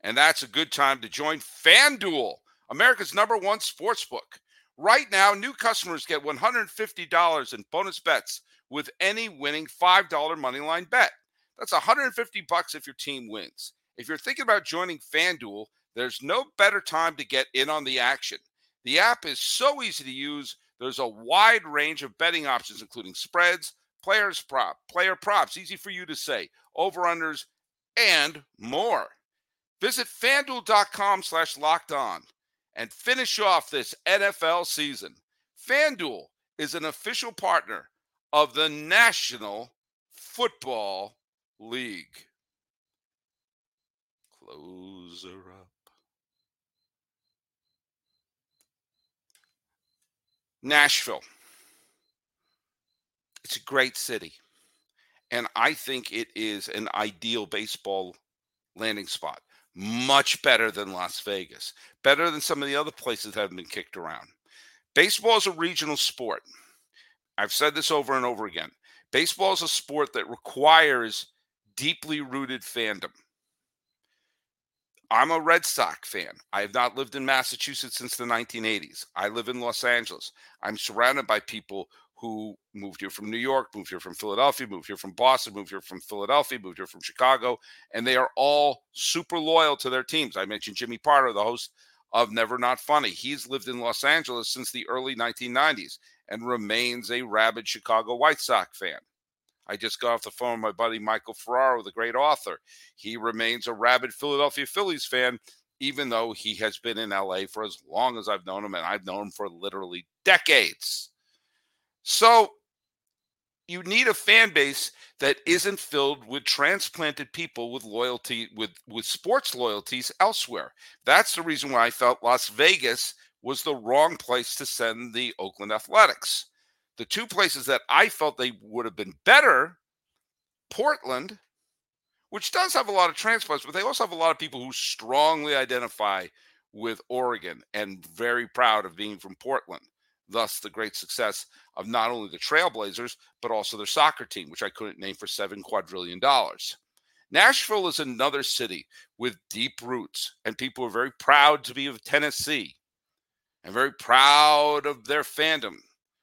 And 0.09 0.17
that's 0.17 0.43
a 0.43 0.49
good 0.49 0.73
time 0.73 1.01
to 1.01 1.09
join 1.11 1.39
FanDuel, 1.41 2.37
America's 2.71 3.13
number 3.13 3.37
one 3.37 3.61
sports 3.61 4.07
book. 4.07 4.41
Right 4.79 5.05
now, 5.13 5.35
new 5.35 5.53
customers 5.53 6.07
get 6.07 6.25
$150 6.25 7.53
in 7.53 7.65
bonus 7.71 8.01
bets 8.01 8.41
with 8.71 8.89
any 9.01 9.29
winning 9.29 9.67
$5 9.67 10.09
moneyline 10.09 10.89
bet. 10.89 11.11
That's 11.59 11.73
150 11.73 12.47
bucks 12.49 12.75
if 12.75 12.87
your 12.87 12.97
team 12.99 13.29
wins. 13.29 13.75
If 13.99 14.09
you're 14.09 14.17
thinking 14.17 14.45
about 14.45 14.65
joining 14.65 14.97
FanDuel, 14.97 15.67
there's 15.95 16.23
no 16.23 16.47
better 16.57 16.81
time 16.81 17.15
to 17.17 17.27
get 17.27 17.49
in 17.53 17.69
on 17.69 17.85
the 17.85 17.99
action. 17.99 18.39
The 18.87 19.01
app 19.01 19.27
is 19.27 19.39
so 19.39 19.83
easy 19.83 20.05
to 20.05 20.11
use. 20.11 20.57
There's 20.81 21.01
a 21.01 21.07
wide 21.07 21.67
range 21.67 22.03
of 22.03 22.17
betting 22.17 22.47
options, 22.47 22.81
including 22.81 23.13
spreads, 23.13 23.75
players 24.03 24.41
prop, 24.41 24.79
player 24.91 25.17
props, 25.17 25.59
easy 25.59 25.77
for 25.77 25.91
you 25.91 26.07
to 26.07 26.17
say, 26.17 26.49
over-unders, 26.77 27.45
and 27.99 28.43
more. 28.59 29.09
Visit 29.81 30.07
fanduel.com 30.07 31.23
slash 31.23 31.57
locked 31.57 31.93
on 31.93 32.23
and 32.75 32.93
finish 32.93 33.39
off 33.39 33.71
this 33.71 33.95
NFL 34.07 34.67
season. 34.67 35.15
FanDuel 35.69 36.25
is 36.59 36.75
an 36.75 36.85
official 36.85 37.33
partner 37.33 37.89
of 38.33 38.55
the 38.55 38.69
National 38.69 39.73
Football 40.11 41.17
League. 41.61 42.27
Closer 44.43 45.39
up. 45.61 45.69
Nashville. 50.63 51.23
It's 53.45 53.57
a 53.57 53.61
great 53.61 53.97
city. 53.97 54.33
And 55.31 55.47
I 55.55 55.75
think 55.75 56.13
it 56.13 56.29
is 56.35 56.69
an 56.69 56.89
ideal 56.95 57.47
baseball 57.47 58.17
landing 58.77 59.07
spot. 59.07 59.41
Much 59.81 60.43
better 60.43 60.73
than 60.73 60.93
Las 60.93 61.21
Vegas, 61.21 61.73
better 62.03 62.33
than 62.33 62.41
some 62.41 62.61
of 62.65 62.69
the 62.69 62.75
other 62.75 62.91
places 62.91 63.33
that 63.33 63.41
have 63.41 63.55
been 63.55 63.65
kicked 63.65 63.97
around. 63.97 64.27
Baseball 64.93 65.37
is 65.37 65.47
a 65.47 65.53
regional 65.53 65.97
sport. 65.97 66.43
I've 67.39 67.53
said 67.53 67.77
this 67.77 67.93
over 67.93 68.17
and 68.17 68.25
over 68.25 68.47
again. 68.47 68.73
Baseball 69.13 69.53
is 69.53 69.63
a 69.63 69.69
sport 69.69 70.13
that 70.15 70.29
requires 70.29 71.27
deeply 71.77 72.21
rooted 72.21 72.63
fandom. 72.63 73.13
I'm 75.13 75.31
a 75.31 75.39
Red 75.39 75.65
Sox 75.65 76.09
fan. 76.09 76.33
I 76.53 76.63
have 76.63 76.75
not 76.75 76.97
lived 76.97 77.15
in 77.15 77.25
Massachusetts 77.25 77.97
since 77.97 78.17
the 78.17 78.25
1980s. 78.25 79.07
I 79.15 79.29
live 79.29 79.49
in 79.49 79.61
Los 79.61 79.85
Angeles. 79.85 80.33
I'm 80.61 80.77
surrounded 80.77 81.29
by 81.29 81.39
people 81.39 81.89
who 82.21 82.55
moved 82.75 83.01
here 83.01 83.11
from 83.11 83.31
New 83.31 83.39
York, 83.39 83.69
moved 83.75 83.91
here 83.91 84.01
from 84.01 84.15
Philadelphia, 84.15 84.67
moved 84.67 84.89
here 84.89 84.97
from 84.97 85.13
Boston, 85.13 85.55
moved 85.55 85.71
here 85.71 85.81
from 85.81 86.01
Philadelphia, 86.01 86.59
moved 86.59 86.79
here 86.79 86.87
from 86.87 87.01
Chicago, 87.01 87.59
and 87.95 88.07
they 88.07 88.17
are 88.17 88.31
all 88.37 88.83
super 88.93 89.39
loyal 89.39 89.77
to 89.77 89.91
their 89.91 90.03
teams. 90.03 90.37
I 90.37 90.45
mentioned 90.45 90.77
Jimmy 90.77 90.99
Pardo, 90.99 91.33
the 91.33 91.43
host 91.43 91.71
of 92.13 92.33
Never 92.33 92.59
Not 92.59 92.81
Funny. 92.81 93.11
He's 93.11 93.49
lived 93.49 93.69
in 93.69 93.81
Los 93.81 94.03
Angeles 94.03 94.49
since 94.49 94.73
the 94.73 94.89
early 94.89 95.15
1990s 95.15 95.99
and 96.29 96.47
remains 96.47 97.11
a 97.11 97.23
rabid 97.23 97.69
Chicago 97.69 98.17
White 98.17 98.41
Sox 98.41 98.79
fan. 98.79 98.99
I 99.69 99.77
just 99.77 100.01
got 100.01 100.15
off 100.15 100.23
the 100.23 100.31
phone 100.31 100.63
with 100.63 100.63
my 100.63 100.73
buddy 100.73 100.99
Michael 100.99 101.35
Ferraro, 101.35 101.83
the 101.83 101.93
great 101.93 102.15
author. 102.15 102.59
He 102.97 103.17
remains 103.17 103.67
a 103.67 103.73
rabid 103.73 104.15
Philadelphia 104.15 104.67
Phillies 104.67 105.05
fan, 105.05 105.39
even 105.79 106.09
though 106.09 106.33
he 106.33 106.55
has 106.57 106.79
been 106.79 106.99
in 106.99 107.11
LA 107.11 107.43
for 107.51 107.65
as 107.65 107.79
long 107.89 108.17
as 108.17 108.29
I've 108.29 108.47
known 108.47 108.65
him, 108.65 108.75
and 108.75 108.85
I've 108.85 109.07
known 109.07 109.25
him 109.27 109.31
for 109.31 109.49
literally 109.49 110.07
decades. 110.25 111.11
So 112.11 112.55
you 113.67 113.83
need 113.83 114.09
a 114.09 114.15
fan 114.15 114.55
base 114.55 114.93
that 115.21 115.37
isn't 115.45 115.79
filled 115.79 116.27
with 116.27 116.45
transplanted 116.45 117.35
people 117.35 117.71
with 117.71 117.85
loyalty 117.85 118.49
with 118.57 118.71
with 118.89 119.05
sports 119.05 119.55
loyalties 119.55 120.11
elsewhere. 120.19 120.73
That's 121.05 121.35
the 121.35 121.43
reason 121.43 121.71
why 121.71 121.85
I 121.85 121.91
felt 121.91 122.23
Las 122.23 122.49
Vegas 122.49 123.13
was 123.43 123.63
the 123.63 123.75
wrong 123.77 124.17
place 124.17 124.55
to 124.55 124.65
send 124.65 125.13
the 125.13 125.35
Oakland 125.39 125.71
Athletics. 125.71 126.47
The 126.97 127.05
two 127.05 127.27
places 127.27 127.67
that 127.67 127.83
I 127.91 128.09
felt 128.09 128.39
they 128.39 128.53
would 128.63 128.87
have 128.87 128.97
been 128.97 129.13
better, 129.27 129.77
Portland, 130.71 131.39
which 132.31 132.53
does 132.53 132.73
have 132.73 132.89
a 132.89 132.93
lot 132.93 133.11
of 133.11 133.17
transplants, 133.17 133.67
but 133.67 133.75
they 133.75 133.83
also 133.83 134.05
have 134.05 134.13
a 134.13 134.17
lot 134.17 134.31
of 134.31 134.39
people 134.39 134.65
who 134.65 134.73
strongly 134.73 135.55
identify 135.55 136.27
with 136.73 137.03
Oregon 137.11 137.61
and 137.75 138.07
very 138.07 138.49
proud 138.49 138.87
of 138.87 138.97
being 138.97 139.19
from 139.19 139.35
Portland 139.35 139.85
thus 140.29 140.61
the 140.61 140.71
great 140.71 140.97
success 140.97 141.47
of 141.77 141.87
not 141.87 142.11
only 142.11 142.29
the 142.29 142.39
Trailblazers, 142.39 143.17
but 143.41 143.51
also 143.51 143.77
their 143.77 143.87
soccer 143.87 144.25
team, 144.25 144.51
which 144.51 144.63
I 144.63 144.71
couldn't 144.71 144.99
name 144.99 145.15
for 145.15 145.27
seven 145.27 145.63
quadrillion 145.63 146.19
dollars. 146.19 146.77
Nashville 147.31 147.89
is 147.89 148.01
another 148.01 148.43
city 148.43 148.87
with 149.19 149.37
deep 149.51 149.81
roots, 149.83 150.35
and 150.45 150.57
people 150.57 150.85
are 150.85 150.91
very 150.91 151.13
proud 151.19 151.63
to 151.65 151.75
be 151.75 151.87
of 151.87 152.03
Tennessee 152.03 152.75
and 153.65 153.75
very 153.75 153.93
proud 153.93 154.87
of 154.87 155.05
their 155.05 155.23
fandom, 155.23 155.77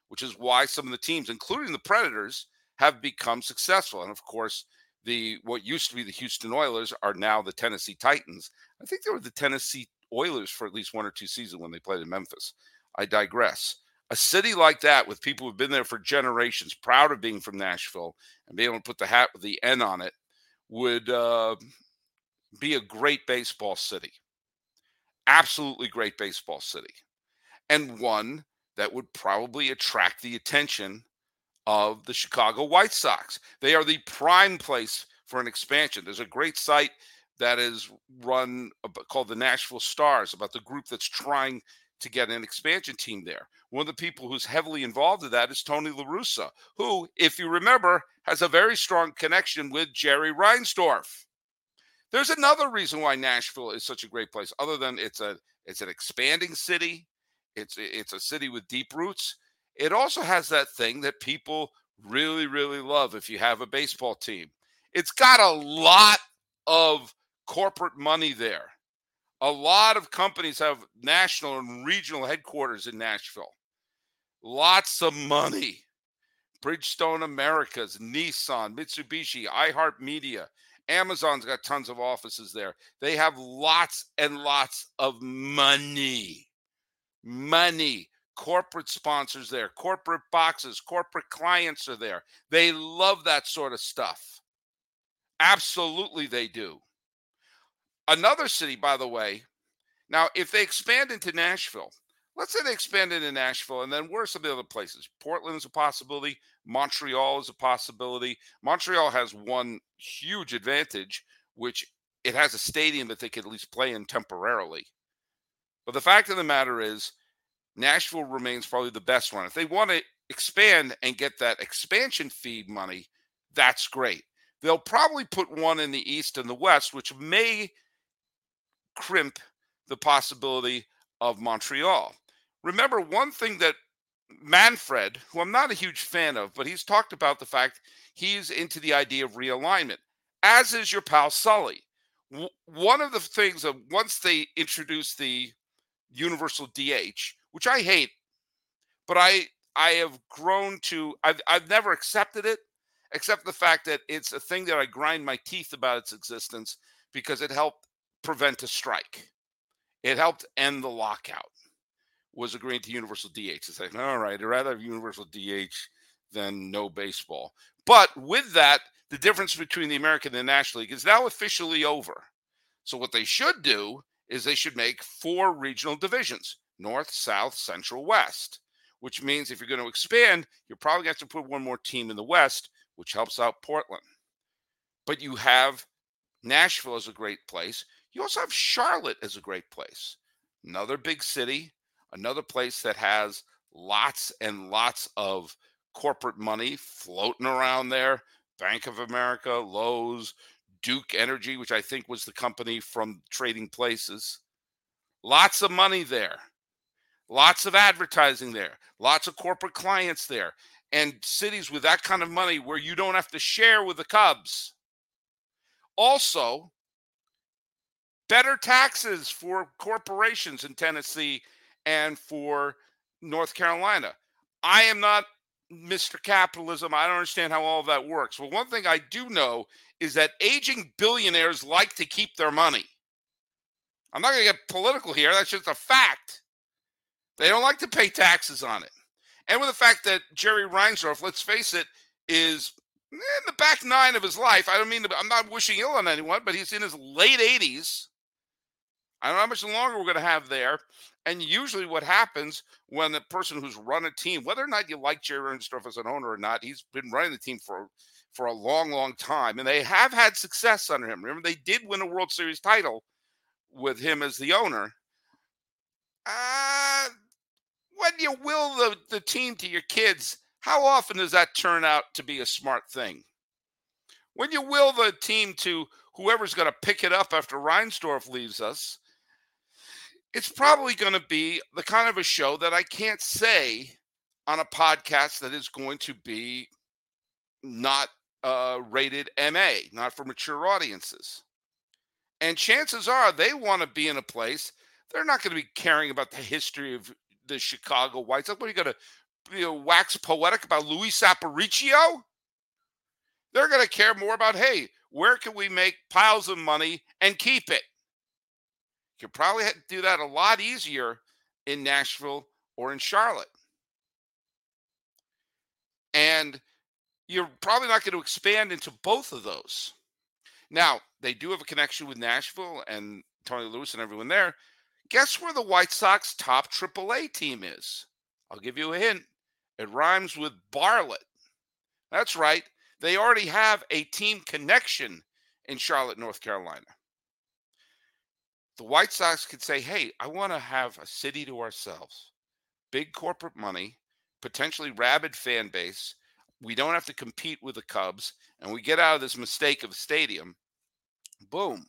which 0.10 0.24
is 0.24 0.40
why 0.40 0.66
some 0.66 0.86
of 0.86 0.92
the 0.92 0.98
teams, 0.98 1.30
including 1.30 1.72
the 1.72 1.80
Predators, 1.80 2.48
have 2.78 3.02
become 3.02 3.42
successful. 3.42 4.02
And 4.02 4.12
of 4.12 4.24
course, 4.26 4.66
the 5.04 5.38
what 5.44 5.64
used 5.64 5.90
to 5.92 5.96
be 5.96 6.04
the 6.04 6.12
Houston 6.12 6.52
Oilers 6.52 6.92
are 7.04 7.14
now 7.14 7.42
the 7.42 7.54
Tennessee 7.54 7.96
Titans. 7.96 8.50
I 8.82 8.86
think 8.86 9.04
they 9.04 9.12
were 9.12 9.20
the 9.20 9.30
Tennessee 9.32 9.88
Oilers 10.12 10.50
for 10.50 10.66
at 10.66 10.74
least 10.74 10.94
one 10.94 11.06
or 11.06 11.12
two 11.12 11.28
seasons 11.28 11.62
when 11.62 11.72
they 11.72 11.80
played 11.80 12.02
in 12.02 12.10
Memphis. 12.10 12.54
I 12.98 13.06
digress 13.06 13.76
a 14.12 14.16
city 14.16 14.54
like 14.54 14.82
that 14.82 15.08
with 15.08 15.22
people 15.22 15.48
who've 15.48 15.58
been 15.58 15.72
there 15.72 15.84
for 15.84 15.98
generations, 15.98 16.74
proud 16.74 17.12
of 17.12 17.22
being 17.22 17.40
from 17.40 17.58
Nashville 17.58 18.16
and 18.48 18.56
being 18.56 18.70
able 18.70 18.80
to 18.80 18.84
put 18.84 18.98
the 18.98 19.06
hat 19.06 19.30
with 19.34 19.42
the 19.42 19.62
N 19.64 19.82
on 19.82 20.02
it, 20.02 20.14
would 20.70 21.10
uh, 21.10 21.56
be 22.60 22.76
a 22.76 22.82
great 22.82 23.26
baseball 23.28 23.76
city. 23.76 24.12
Absolutely 25.28 25.88
great 25.88 26.18
baseball 26.18 26.62
city. 26.62 26.94
And 27.70 28.00
one 28.00 28.46
that 28.78 28.94
would 28.94 29.12
probably 29.14 29.72
attract 29.72 30.22
the 30.22 30.36
attention 30.36 31.04
of 31.66 32.06
the 32.06 32.14
Chicago 32.14 32.64
White 32.64 32.94
Sox. 32.94 33.40
They 33.60 33.74
are 33.74 33.84
the 33.84 33.98
prime 34.06 34.58
place 34.58 35.08
for 35.26 35.40
an 35.40 35.48
expansion. 35.48 36.04
There's 36.06 36.20
a 36.20 36.26
great 36.26 36.58
site 36.58 36.92
that 37.40 37.58
is 37.58 37.90
run 38.24 38.70
called 39.10 39.30
the 39.30 39.36
Nashville 39.36 39.80
Stars 39.80 40.34
about 40.34 40.54
the 40.54 40.60
group 40.60 40.86
that's 40.86 41.10
trying 41.10 41.62
to 42.00 42.10
get 42.10 42.30
an 42.30 42.44
expansion 42.44 42.96
team 42.98 43.24
there. 43.26 43.48
One 43.76 43.82
of 43.82 43.88
the 43.88 44.02
people 44.02 44.30
who's 44.30 44.46
heavily 44.46 44.84
involved 44.84 45.24
in 45.24 45.32
that 45.32 45.52
is 45.52 45.62
Tony 45.62 45.90
LaRussa, 45.90 46.50
who, 46.78 47.10
if 47.18 47.38
you 47.38 47.50
remember, 47.50 48.02
has 48.24 48.42
a 48.42 48.48
very 48.48 48.78
strong 48.78 49.12
connection 49.12 49.70
with 49.70 49.92
Jerry 49.92 50.34
Reinsdorf. 50.34 51.26
There's 52.10 52.30
another 52.30 52.70
reason 52.70 53.02
why 53.02 53.16
Nashville 53.16 53.72
is 53.72 53.84
such 53.84 54.06
a 54.06 54.08
great 54.08 54.32
place, 54.32 54.54
other 54.60 54.78
than 54.78 54.98
it's 54.98 55.20
a 55.20 55.38
it's 55.66 55.82
an 55.82 55.90
expanding 55.90 56.56
city, 56.56 57.06
it's 57.58 57.76
it's 57.78 58.14
a 58.14 58.20
city 58.22 58.48
with 58.48 58.66
deep 58.70 58.94
roots. 58.96 59.36
It 59.76 59.92
also 59.92 60.22
has 60.22 60.48
that 60.48 60.70
thing 60.70 61.02
that 61.02 61.20
people 61.20 61.70
really, 62.02 62.48
really 62.48 62.80
love 62.80 63.14
if 63.14 63.30
you 63.30 63.40
have 63.40 63.60
a 63.60 63.68
baseball 63.68 64.16
team. 64.16 64.52
It's 64.94 65.12
got 65.12 65.42
a 65.42 65.52
lot 65.52 66.20
of 66.66 67.14
corporate 67.46 67.98
money 67.98 68.32
there 68.32 68.70
a 69.42 69.52
lot 69.52 69.98
of 69.98 70.12
companies 70.12 70.60
have 70.60 70.86
national 71.02 71.60
and 71.60 71.86
regional 71.86 72.26
headquarters 72.26 72.88
in 72.88 72.98
Nashville. 72.98 73.52
Lots 74.46 75.02
of 75.02 75.14
money. 75.14 75.80
Bridgestone 76.64 77.24
Americas, 77.24 77.98
Nissan, 77.98 78.76
Mitsubishi, 78.76 79.46
iHeartMedia, 79.48 80.46
Amazon's 80.88 81.46
got 81.46 81.64
tons 81.64 81.90
of 81.90 82.00
offices 82.00 82.52
there. 82.54 82.76
They 83.02 83.16
have 83.18 83.38
lots 83.38 84.06
and 84.18 84.38
lots 84.38 84.92
of 85.00 85.22
money. 85.22 86.48
Money. 87.24 88.10
Corporate 88.36 88.90
sponsors 88.90 89.50
there, 89.50 89.70
corporate 89.78 90.22
boxes, 90.30 90.82
corporate 90.82 91.30
clients 91.30 91.88
are 91.88 91.96
there. 91.96 92.22
They 92.52 92.74
love 92.74 93.24
that 93.24 93.48
sort 93.48 93.72
of 93.72 93.80
stuff. 93.80 94.42
Absolutely, 95.40 96.28
they 96.28 96.50
do. 96.50 96.80
Another 98.10 98.50
city, 98.50 98.76
by 98.76 98.98
the 98.98 99.08
way, 99.08 99.44
now 100.10 100.28
if 100.36 100.52
they 100.52 100.62
expand 100.62 101.12
into 101.12 101.32
Nashville, 101.32 101.92
let's 102.38 102.54
say 102.54 102.60
they 102.64 102.74
expand 102.74 103.14
into 103.14 103.32
Nashville, 103.32 103.84
and 103.84 103.92
then 103.92 104.06
where 104.06 104.24
are 104.24 104.28
some 104.28 104.42
of 104.42 104.48
the 104.48 104.54
other 104.54 104.64
places? 104.64 105.08
Portland 105.20 105.58
is 105.58 105.66
a 105.66 105.70
possibility. 105.70 106.38
Montreal 106.66 107.40
is 107.40 107.50
a 107.50 107.54
possibility. 107.54 108.38
Montreal 108.64 109.10
has 109.10 109.34
one 109.34 109.80
huge 109.98 110.54
advantage, 110.54 111.24
which 111.56 111.86
it 112.24 112.36
has 112.36 112.54
a 112.54 112.60
stadium 112.60 113.08
that 113.08 113.20
they 113.20 113.30
could 113.30 113.46
at 113.46 113.52
least 113.52 113.72
play 113.72 113.94
in 113.94 114.06
temporarily. 114.06 114.86
But 115.86 115.94
the 115.94 116.02
fact 116.02 116.30
of 116.30 116.38
the 116.38 116.44
matter 116.44 116.82
is, 116.82 117.12
Nashville 117.76 118.24
remains 118.24 118.66
probably 118.66 118.90
the 118.90 119.02
best 119.02 119.34
one. 119.34 119.46
If 119.46 119.54
they 119.54 119.66
want 119.66 119.92
to 119.92 120.02
expand 120.30 120.96
and 121.04 121.18
get 121.18 121.38
that 121.40 121.62
expansion 121.62 122.30
fee 122.30 122.66
money, 122.68 123.06
that's 123.54 123.88
great. 123.88 124.24
They'll 124.62 124.78
probably 124.78 125.26
put 125.26 125.56
one 125.56 125.80
in 125.80 125.92
the 125.92 126.12
East 126.12 126.38
and 126.38 126.50
the 126.50 126.56
West, 126.56 126.94
which 126.94 127.14
may 127.16 127.72
crimp 128.96 129.40
the 129.88 129.98
possibility 129.98 130.86
of 131.22 131.40
Montreal. 131.40 132.16
Remember, 132.66 133.00
one 133.00 133.32
thing 133.32 133.60
that 133.60 133.76
Manfred, 134.42 135.20
who 135.30 135.40
I'm 135.40 135.52
not 135.52 135.72
a 135.72 135.76
huge 135.76 136.02
fan 136.02 136.36
of, 136.36 136.54
but 136.56 136.66
he's 136.66 136.84
talked 136.84 137.14
about 137.14 137.40
the 137.40 137.46
fact 137.46 137.80
he's 138.16 138.50
into 138.50 138.80
the 138.80 138.92
idea 138.94 139.24
of 139.24 139.34
realignment, 139.34 140.00
as 140.42 140.74
is 140.74 140.92
your 140.92 141.04
pal 141.04 141.30
Sully. 141.30 141.84
W- 142.32 142.50
one 142.66 143.02
of 143.02 143.12
the 143.12 143.20
things 143.20 143.62
that 143.62 143.76
once 143.92 144.18
they 144.18 144.48
introduced 144.58 145.20
the 145.20 145.52
universal 146.10 146.66
DH, 146.66 147.36
which 147.52 147.68
I 147.68 147.82
hate, 147.82 148.10
but 149.08 149.18
I 149.18 149.48
I 149.76 149.92
have 149.92 150.20
grown 150.30 150.80
to 150.84 151.16
I've 151.24 151.42
I've 151.48 151.70
never 151.70 151.92
accepted 151.92 152.48
it, 152.48 152.60
except 153.14 153.46
the 153.46 153.54
fact 153.54 153.86
that 153.86 154.02
it's 154.10 154.34
a 154.34 154.40
thing 154.40 154.66
that 154.66 154.80
I 154.80 154.88
grind 154.88 155.24
my 155.24 155.38
teeth 155.46 155.72
about 155.72 156.00
its 156.00 156.14
existence 156.14 156.78
because 157.14 157.42
it 157.44 157.52
helped 157.52 157.88
prevent 158.24 158.64
a 158.64 158.68
strike. 158.68 159.30
It 160.02 160.18
helped 160.18 160.46
end 160.58 160.84
the 160.84 160.90
lockout 160.90 161.52
was 162.36 162.54
agreeing 162.54 162.82
to 162.82 162.92
universal 162.92 163.30
DH. 163.30 163.68
It's 163.68 163.80
like, 163.80 163.96
all 163.96 164.18
right, 164.18 164.34
I'd 164.34 164.44
rather 164.44 164.72
have 164.72 164.82
universal 164.82 165.26
DH 165.26 165.74
than 166.32 166.70
no 166.70 166.90
baseball. 166.90 167.54
But 167.86 168.10
with 168.18 168.54
that, 168.54 168.80
the 169.10 169.18
difference 169.18 169.56
between 169.56 169.90
the 169.90 169.96
American 169.96 170.36
and 170.36 170.40
the 170.40 170.52
National 170.52 170.82
League 170.82 170.92
is 170.92 171.06
now 171.06 171.26
officially 171.26 171.86
over. 171.86 172.24
So 172.84 172.98
what 172.98 173.12
they 173.12 173.24
should 173.24 173.62
do 173.62 174.04
is 174.28 174.44
they 174.44 174.56
should 174.56 174.76
make 174.76 175.04
four 175.04 175.54
regional 175.54 175.96
divisions: 175.96 176.58
North, 176.78 177.12
South, 177.12 177.56
Central, 177.56 178.06
West. 178.06 178.60
Which 179.02 179.22
means 179.22 179.52
if 179.52 179.60
you're 179.60 179.70
going 179.70 179.82
to 179.82 179.88
expand, 179.88 180.48
you're 180.68 180.78
probably 180.78 181.04
going 181.04 181.16
to 181.16 181.20
have 181.20 181.30
to 181.30 181.38
put 181.38 181.48
one 181.48 181.62
more 181.62 181.78
team 181.78 182.10
in 182.10 182.16
the 182.16 182.24
West, 182.24 182.70
which 182.96 183.14
helps 183.14 183.40
out 183.40 183.62
Portland. 183.62 184.02
But 185.06 185.22
you 185.22 185.36
have 185.36 185.86
Nashville 186.44 186.96
as 186.96 187.08
a 187.08 187.14
great 187.14 187.40
place. 187.48 187.86
You 188.14 188.22
also 188.22 188.40
have 188.40 188.54
Charlotte 188.54 189.18
as 189.22 189.36
a 189.36 189.42
great 189.42 189.70
place. 189.70 190.18
Another 190.64 190.98
big 190.98 191.22
city, 191.22 191.72
another 192.16 192.42
place 192.42 192.82
that 192.82 192.96
has 192.96 193.44
lots 193.74 194.32
and 194.42 194.70
lots 194.70 195.10
of 195.18 195.56
corporate 195.94 196.38
money 196.38 196.76
floating 196.78 197.46
around 197.46 197.90
there. 197.90 198.22
Bank 198.58 198.88
of 198.88 199.00
America, 199.00 199.52
Lowe's, 199.52 200.34
Duke 200.82 201.14
Energy, 201.16 201.58
which 201.58 201.72
I 201.72 201.82
think 201.82 202.08
was 202.08 202.24
the 202.24 202.34
company 202.34 202.80
from 202.80 203.22
Trading 203.30 203.68
Places. 203.68 204.40
Lots 205.24 205.62
of 205.62 205.72
money 205.72 206.04
there. 206.04 206.38
Lots 207.28 207.66
of 207.66 207.76
advertising 207.76 208.54
there. 208.54 208.78
Lots 209.00 209.28
of 209.28 209.36
corporate 209.36 209.74
clients 209.74 210.28
there. 210.28 210.54
And 210.92 211.16
cities 211.24 211.72
with 211.72 211.82
that 211.84 212.04
kind 212.04 212.22
of 212.22 212.30
money 212.30 212.60
where 212.60 212.78
you 212.78 212.96
don't 212.96 213.16
have 213.16 213.30
to 213.30 213.40
share 213.40 213.84
with 213.84 213.98
the 213.98 214.06
Cubs. 214.06 214.74
Also, 215.98 216.72
better 218.30 218.58
taxes 218.62 219.28
for 219.28 219.68
corporations 219.80 220.64
in 220.64 220.76
Tennessee 220.76 221.42
and 221.86 222.18
for 222.18 222.76
North 223.22 223.54
Carolina. 223.54 224.14
I 224.64 224.84
am 224.84 225.00
not 225.00 225.26
Mr. 225.72 226.22
Capitalism. 226.22 226.94
I 226.94 227.08
don't 227.08 227.16
understand 227.16 227.54
how 227.54 227.64
all 227.64 227.84
that 227.84 228.08
works. 228.08 228.40
Well, 228.40 228.50
one 228.50 228.68
thing 228.68 228.88
I 228.88 229.00
do 229.10 229.30
know 229.30 229.66
is 230.00 230.14
that 230.16 230.32
aging 230.42 230.92
billionaires 230.98 231.64
like 231.64 231.96
to 231.96 232.06
keep 232.06 232.36
their 232.36 232.52
money. 232.52 232.86
I'm 234.14 234.22
not 234.22 234.32
going 234.32 234.46
to 234.46 234.52
get 234.52 234.68
political 234.70 235.14
here. 235.14 235.34
That's 235.34 235.50
just 235.50 235.68
a 235.68 235.76
fact. 235.76 236.42
They 237.38 237.50
don't 237.50 237.64
like 237.64 237.80
to 237.80 237.88
pay 237.88 238.10
taxes 238.10 238.64
on 238.64 238.84
it. 238.84 238.92
And 239.48 239.60
with 239.60 239.70
the 239.70 239.76
fact 239.76 240.04
that 240.06 240.22
Jerry 240.34 240.68
Reinsdorf, 240.68 241.22
let's 241.22 241.42
face 241.42 241.74
it, 241.74 241.86
is 242.28 242.72
in 243.12 243.20
the 243.46 243.54
back 243.54 243.84
nine 243.84 244.16
of 244.16 244.24
his 244.24 244.38
life. 244.38 244.70
I 244.70 244.78
don't 244.78 244.90
mean 244.90 245.04
to, 245.04 245.10
I'm 245.18 245.28
not 245.28 245.52
wishing 245.52 245.80
ill 245.80 245.90
on 245.90 246.08
anyone, 246.08 246.42
but 246.46 246.56
he's 246.56 246.74
in 246.74 246.82
his 246.82 246.96
late 246.96 247.40
80s. 247.40 248.08
I 249.26 249.30
don't 249.30 249.38
know 249.38 249.42
how 249.42 249.48
much 249.48 249.64
longer 249.64 249.98
we're 249.98 250.04
going 250.04 250.16
to 250.18 250.22
have 250.22 250.50
there. 250.50 250.78
And 251.26 251.42
usually, 251.42 251.88
what 251.88 252.04
happens 252.04 252.62
when 252.90 253.12
the 253.12 253.22
person 253.22 253.60
who's 253.60 253.76
run 253.76 254.06
a 254.06 254.12
team, 254.12 254.44
whether 254.44 254.64
or 254.64 254.68
not 254.68 254.88
you 254.88 255.00
like 255.00 255.24
Jerry 255.24 255.58
Reinsdorf 255.58 255.88
as 255.88 255.98
an 255.98 256.06
owner 256.06 256.30
or 256.30 256.38
not, 256.38 256.64
he's 256.64 256.86
been 256.94 257.10
running 257.10 257.32
the 257.32 257.40
team 257.40 257.58
for 257.58 257.88
for 258.34 258.46
a 258.46 258.54
long, 258.54 258.92
long 258.92 259.16
time, 259.16 259.58
and 259.58 259.68
they 259.68 259.82
have 259.82 260.14
had 260.14 260.38
success 260.38 260.92
under 260.92 261.10
him. 261.10 261.24
Remember, 261.24 261.42
they 261.42 261.56
did 261.66 261.82
win 261.88 262.02
a 262.02 262.06
World 262.06 262.32
Series 262.32 262.60
title 262.60 263.04
with 263.72 264.00
him 264.00 264.22
as 264.22 264.38
the 264.38 264.54
owner. 264.54 264.94
Uh, 266.28 267.08
when 267.98 268.12
you 268.20 268.36
will 268.44 268.76
the, 268.76 268.96
the 269.10 269.22
team 269.22 269.56
to 269.56 269.68
your 269.68 269.82
kids, 269.90 270.38
how 270.60 270.86
often 270.86 271.18
does 271.18 271.32
that 271.32 271.56
turn 271.56 271.84
out 271.84 272.04
to 272.14 272.24
be 272.24 272.42
a 272.42 272.46
smart 272.46 272.84
thing? 272.92 273.24
When 274.36 274.52
you 274.52 274.62
will 274.62 274.92
the 274.92 275.14
team 275.20 275.54
to 275.60 275.88
whoever's 276.14 276.54
going 276.54 276.68
to 276.68 276.76
pick 276.84 277.04
it 277.04 277.14
up 277.14 277.34
after 277.34 277.56
Reinsdorf 277.56 278.30
leaves 278.30 278.62
us, 278.62 279.00
it's 280.36 280.50
probably 280.50 280.94
going 280.94 281.14
to 281.14 281.24
be 281.28 281.62
the 281.76 281.84
kind 281.84 282.10
of 282.10 282.18
a 282.18 282.24
show 282.24 282.58
that 282.58 282.74
I 282.74 282.84
can't 282.84 283.22
say 283.22 283.90
on 284.46 284.60
a 284.60 284.66
podcast 284.66 285.40
that 285.40 285.54
is 285.54 285.70
going 285.70 285.98
to 286.00 286.14
be 286.14 286.68
not 287.64 288.10
uh, 288.44 288.80
rated 288.92 289.30
MA, 289.52 289.72
not 289.92 290.14
for 290.14 290.26
mature 290.26 290.68
audiences. 290.68 291.42
And 292.42 292.58
chances 292.58 293.08
are 293.08 293.32
they 293.32 293.54
want 293.54 293.82
to 293.82 293.88
be 293.88 294.10
in 294.10 294.18
a 294.18 294.22
place 294.22 294.72
they're 295.12 295.24
not 295.24 295.42
going 295.42 295.56
to 295.56 295.62
be 295.62 295.70
caring 295.76 296.12
about 296.12 296.32
the 296.32 296.38
history 296.38 296.94
of 296.94 297.14
the 297.48 297.58
Chicago 297.58 298.20
White 298.20 298.48
Sox. 298.48 298.60
What 298.60 298.66
are 298.66 298.70
you 298.70 298.74
going 298.74 298.94
to 298.94 299.58
you 299.58 299.62
know, 299.62 299.74
wax 299.74 300.18
poetic 300.18 300.66
about 300.66 300.86
Luis 300.86 301.22
Aparicio? 301.22 302.22
They're 303.54 303.70
going 303.70 303.84
to 303.84 303.90
care 303.90 304.14
more 304.16 304.34
about 304.34 304.56
hey, 304.56 304.90
where 305.12 305.38
can 305.38 305.54
we 305.56 305.70
make 305.70 305.96
piles 306.10 306.50
of 306.50 306.58
money 306.58 307.02
and 307.22 307.40
keep 307.40 307.70
it? 307.70 307.84
You 309.20 309.28
could 309.28 309.34
probably 309.34 309.66
do 309.88 310.02
that 310.02 310.20
a 310.20 310.26
lot 310.26 310.60
easier 310.60 311.20
in 311.66 311.84
Nashville 311.84 312.48
or 312.76 312.92
in 312.92 313.00
Charlotte. 313.00 313.48
And 316.14 316.60
you're 317.28 317.50
probably 317.62 317.88
not 317.88 318.04
going 318.04 318.14
to 318.14 318.22
expand 318.22 318.72
into 318.72 318.92
both 319.04 319.32
of 319.32 319.44
those. 319.44 319.94
Now, 320.70 321.00
they 321.22 321.34
do 321.34 321.52
have 321.52 321.62
a 321.62 321.66
connection 321.66 322.08
with 322.08 322.18
Nashville 322.18 322.84
and 322.88 323.24
Tony 323.46 323.66
Lewis 323.66 323.94
and 323.94 324.02
everyone 324.02 324.28
there. 324.28 324.56
Guess 325.10 325.42
where 325.42 325.54
the 325.54 325.62
White 325.62 325.92
Sox 325.92 326.34
top 326.36 326.72
AAA 326.72 327.32
team 327.32 327.64
is? 327.64 328.08
I'll 328.52 328.60
give 328.60 328.78
you 328.78 328.94
a 328.94 329.00
hint. 329.00 329.24
It 329.78 329.90
rhymes 329.90 330.36
with 330.36 330.54
Bartlett. 330.72 331.24
That's 332.12 332.36
right. 332.36 332.64
They 333.00 333.18
already 333.18 333.48
have 333.48 333.84
a 333.92 334.04
team 334.06 334.42
connection 334.46 335.22
in 335.66 335.78
Charlotte, 335.78 336.18
North 336.18 336.42
Carolina 336.42 336.86
the 338.78 338.84
White 338.84 339.14
Sox 339.14 339.46
could 339.46 339.62
say, 339.62 339.80
hey, 339.80 340.12
I 340.20 340.28
want 340.28 340.52
to 340.52 340.60
have 340.60 340.98
a 340.98 341.06
city 341.06 341.46
to 341.46 341.62
ourselves, 341.62 342.32
big 342.92 343.14
corporate 343.14 343.56
money, 343.56 343.98
potentially 344.42 344.92
rabid 344.92 345.36
fan 345.36 345.70
base. 345.70 346.16
We 346.62 346.76
don't 346.76 346.94
have 346.94 347.06
to 347.06 347.14
compete 347.14 347.60
with 347.62 347.76
the 347.76 347.82
Cubs, 347.84 348.34
and 348.60 348.72
we 348.72 348.82
get 348.82 349.00
out 349.00 349.16
of 349.16 349.22
this 349.22 349.38
mistake 349.38 349.84
of 349.84 349.92
a 349.92 349.96
stadium. 349.96 350.56
Boom. 351.52 351.86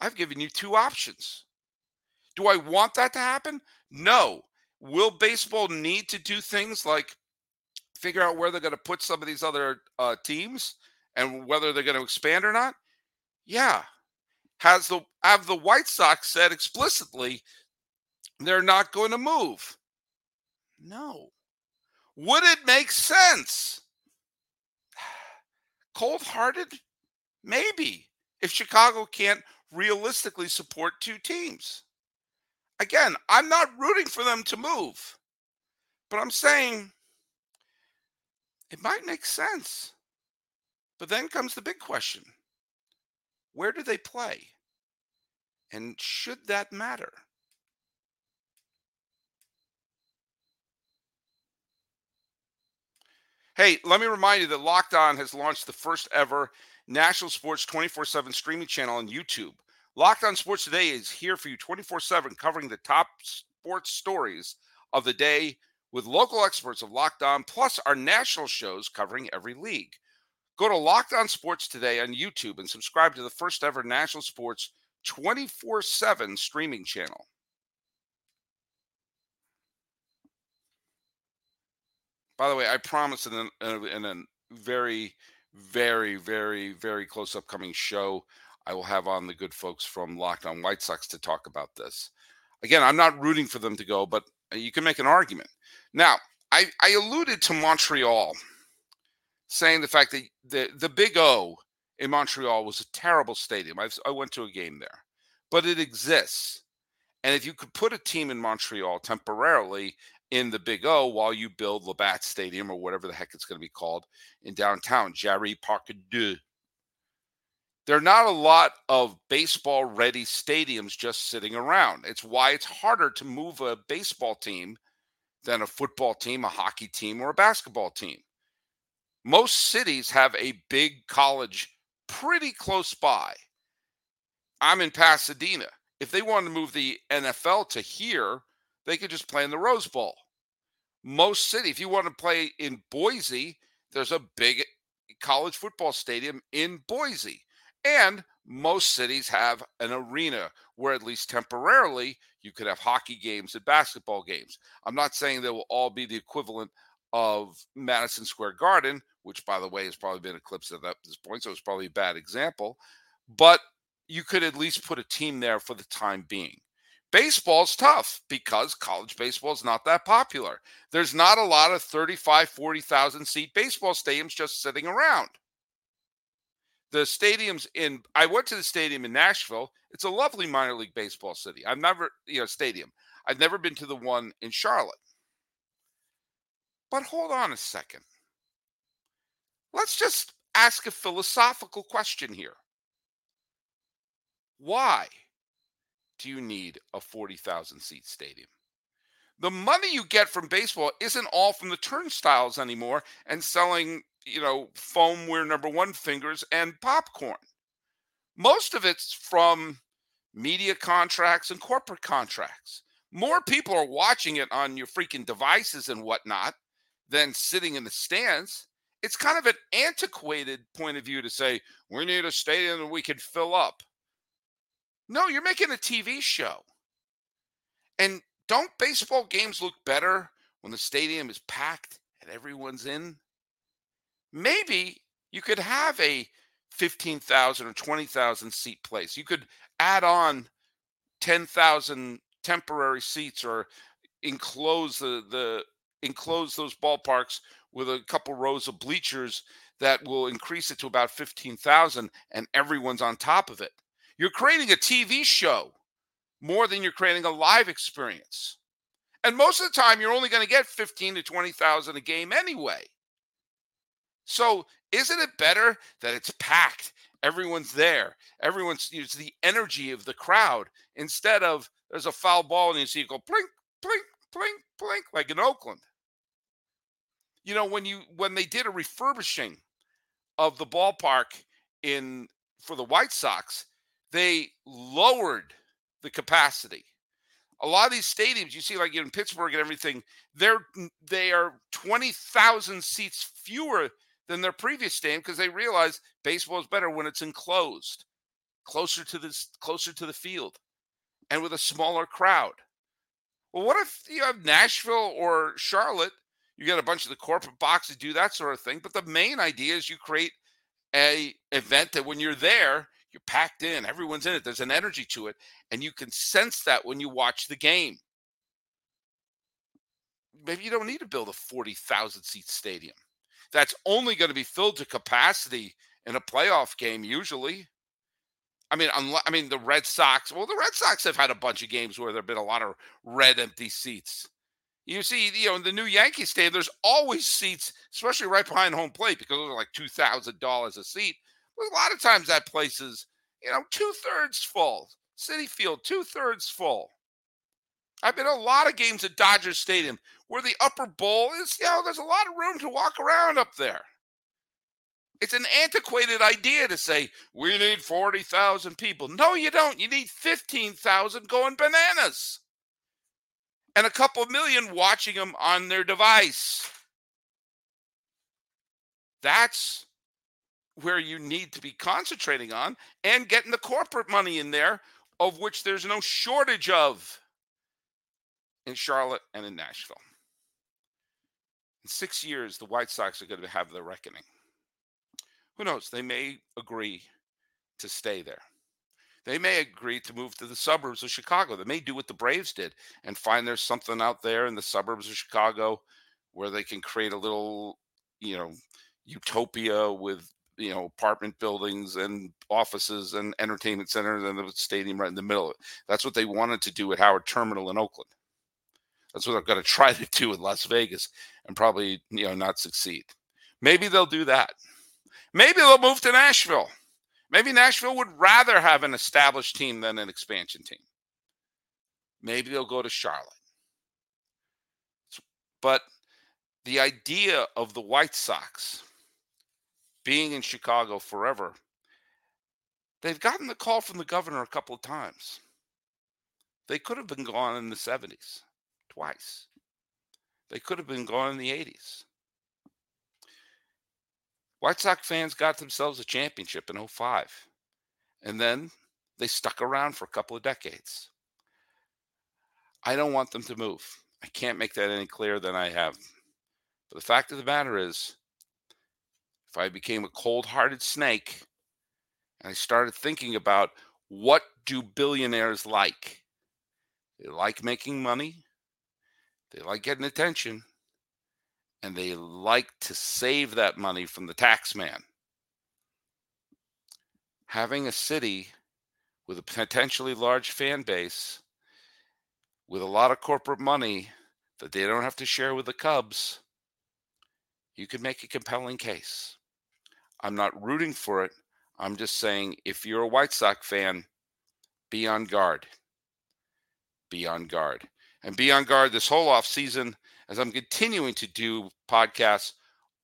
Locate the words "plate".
338.90-339.20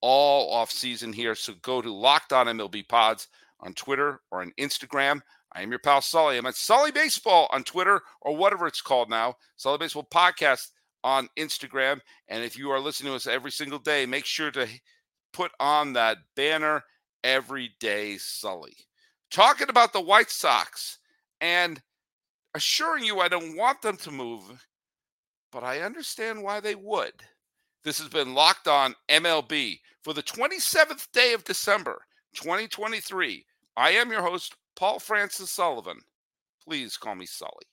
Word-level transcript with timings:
all 0.01 0.53
off 0.53 0.71
season 0.71 1.13
here. 1.13 1.35
So 1.35 1.55
go 1.63 1.83
to 1.83 1.93
Locked 1.93 2.33
On 2.33 2.47
MLB 2.47 2.89
Pods 2.89 3.29
on 3.61 3.75
Twitter 3.75 4.21
or 4.31 4.41
on 4.41 4.53
Instagram. 4.59 5.21
I 5.53 5.63
am 5.63 5.71
your 5.71 5.81
pal 5.81 6.01
Sully. 6.01 6.39
I'm 6.39 6.47
at 6.47 6.55
Sully 6.55 6.93
Baseball 6.93 7.49
on 7.51 7.65
Twitter 7.65 8.01
or 8.23 8.37
whatever 8.37 8.67
it's 8.67 8.81
called 8.81 9.11
now. 9.11 9.35
Sully 9.57 9.79
Baseball 9.79 10.07
Podcast 10.13 10.71
on 11.03 11.29
Instagram. 11.37 12.01
And 12.29 12.45
if 12.45 12.57
you 12.57 12.71
are 12.71 12.81
listening 12.81 13.13
to 13.13 13.17
us 13.17 13.27
every 13.27 13.51
single 13.51 13.79
day, 13.79 14.07
make 14.07 14.25
sure 14.25 14.51
to 14.53 14.69
put 15.33 15.51
on 15.59 15.95
that 15.95 16.19
banner 16.37 16.85
every 17.25 17.71
day, 17.81 18.19
Sully. 18.19 18.77
Talking 19.31 19.69
about 19.69 19.93
the 19.93 20.01
White 20.01 20.31
Sox 20.31 20.99
and 21.41 21.81
assuring 22.55 23.05
you 23.05 23.21
I 23.21 23.29
don't 23.29 23.57
want 23.57 23.83
them 23.83 23.97
to 23.99 24.11
move 24.11 24.67
but 25.57 25.65
I 25.65 25.81
understand 25.81 26.43
why 26.43 26.61
they 26.61 26.75
would. 26.75 27.15
This 27.83 27.99
has 27.99 28.11
been 28.11 28.35
Locked 28.35 28.69
On 28.69 28.95
MLB 29.09 29.81
for 30.03 30.13
the 30.13 30.23
27th 30.23 31.11
day 31.13 31.33
of 31.33 31.45
December, 31.45 32.03
2023. 32.35 33.43
I 33.75 33.91
am 33.93 34.11
your 34.11 34.21
host, 34.21 34.55
Paul 34.75 34.99
Francis 34.99 35.51
Sullivan. 35.51 36.01
Please 36.63 36.99
call 36.99 37.15
me 37.15 37.25
Sully. 37.25 37.65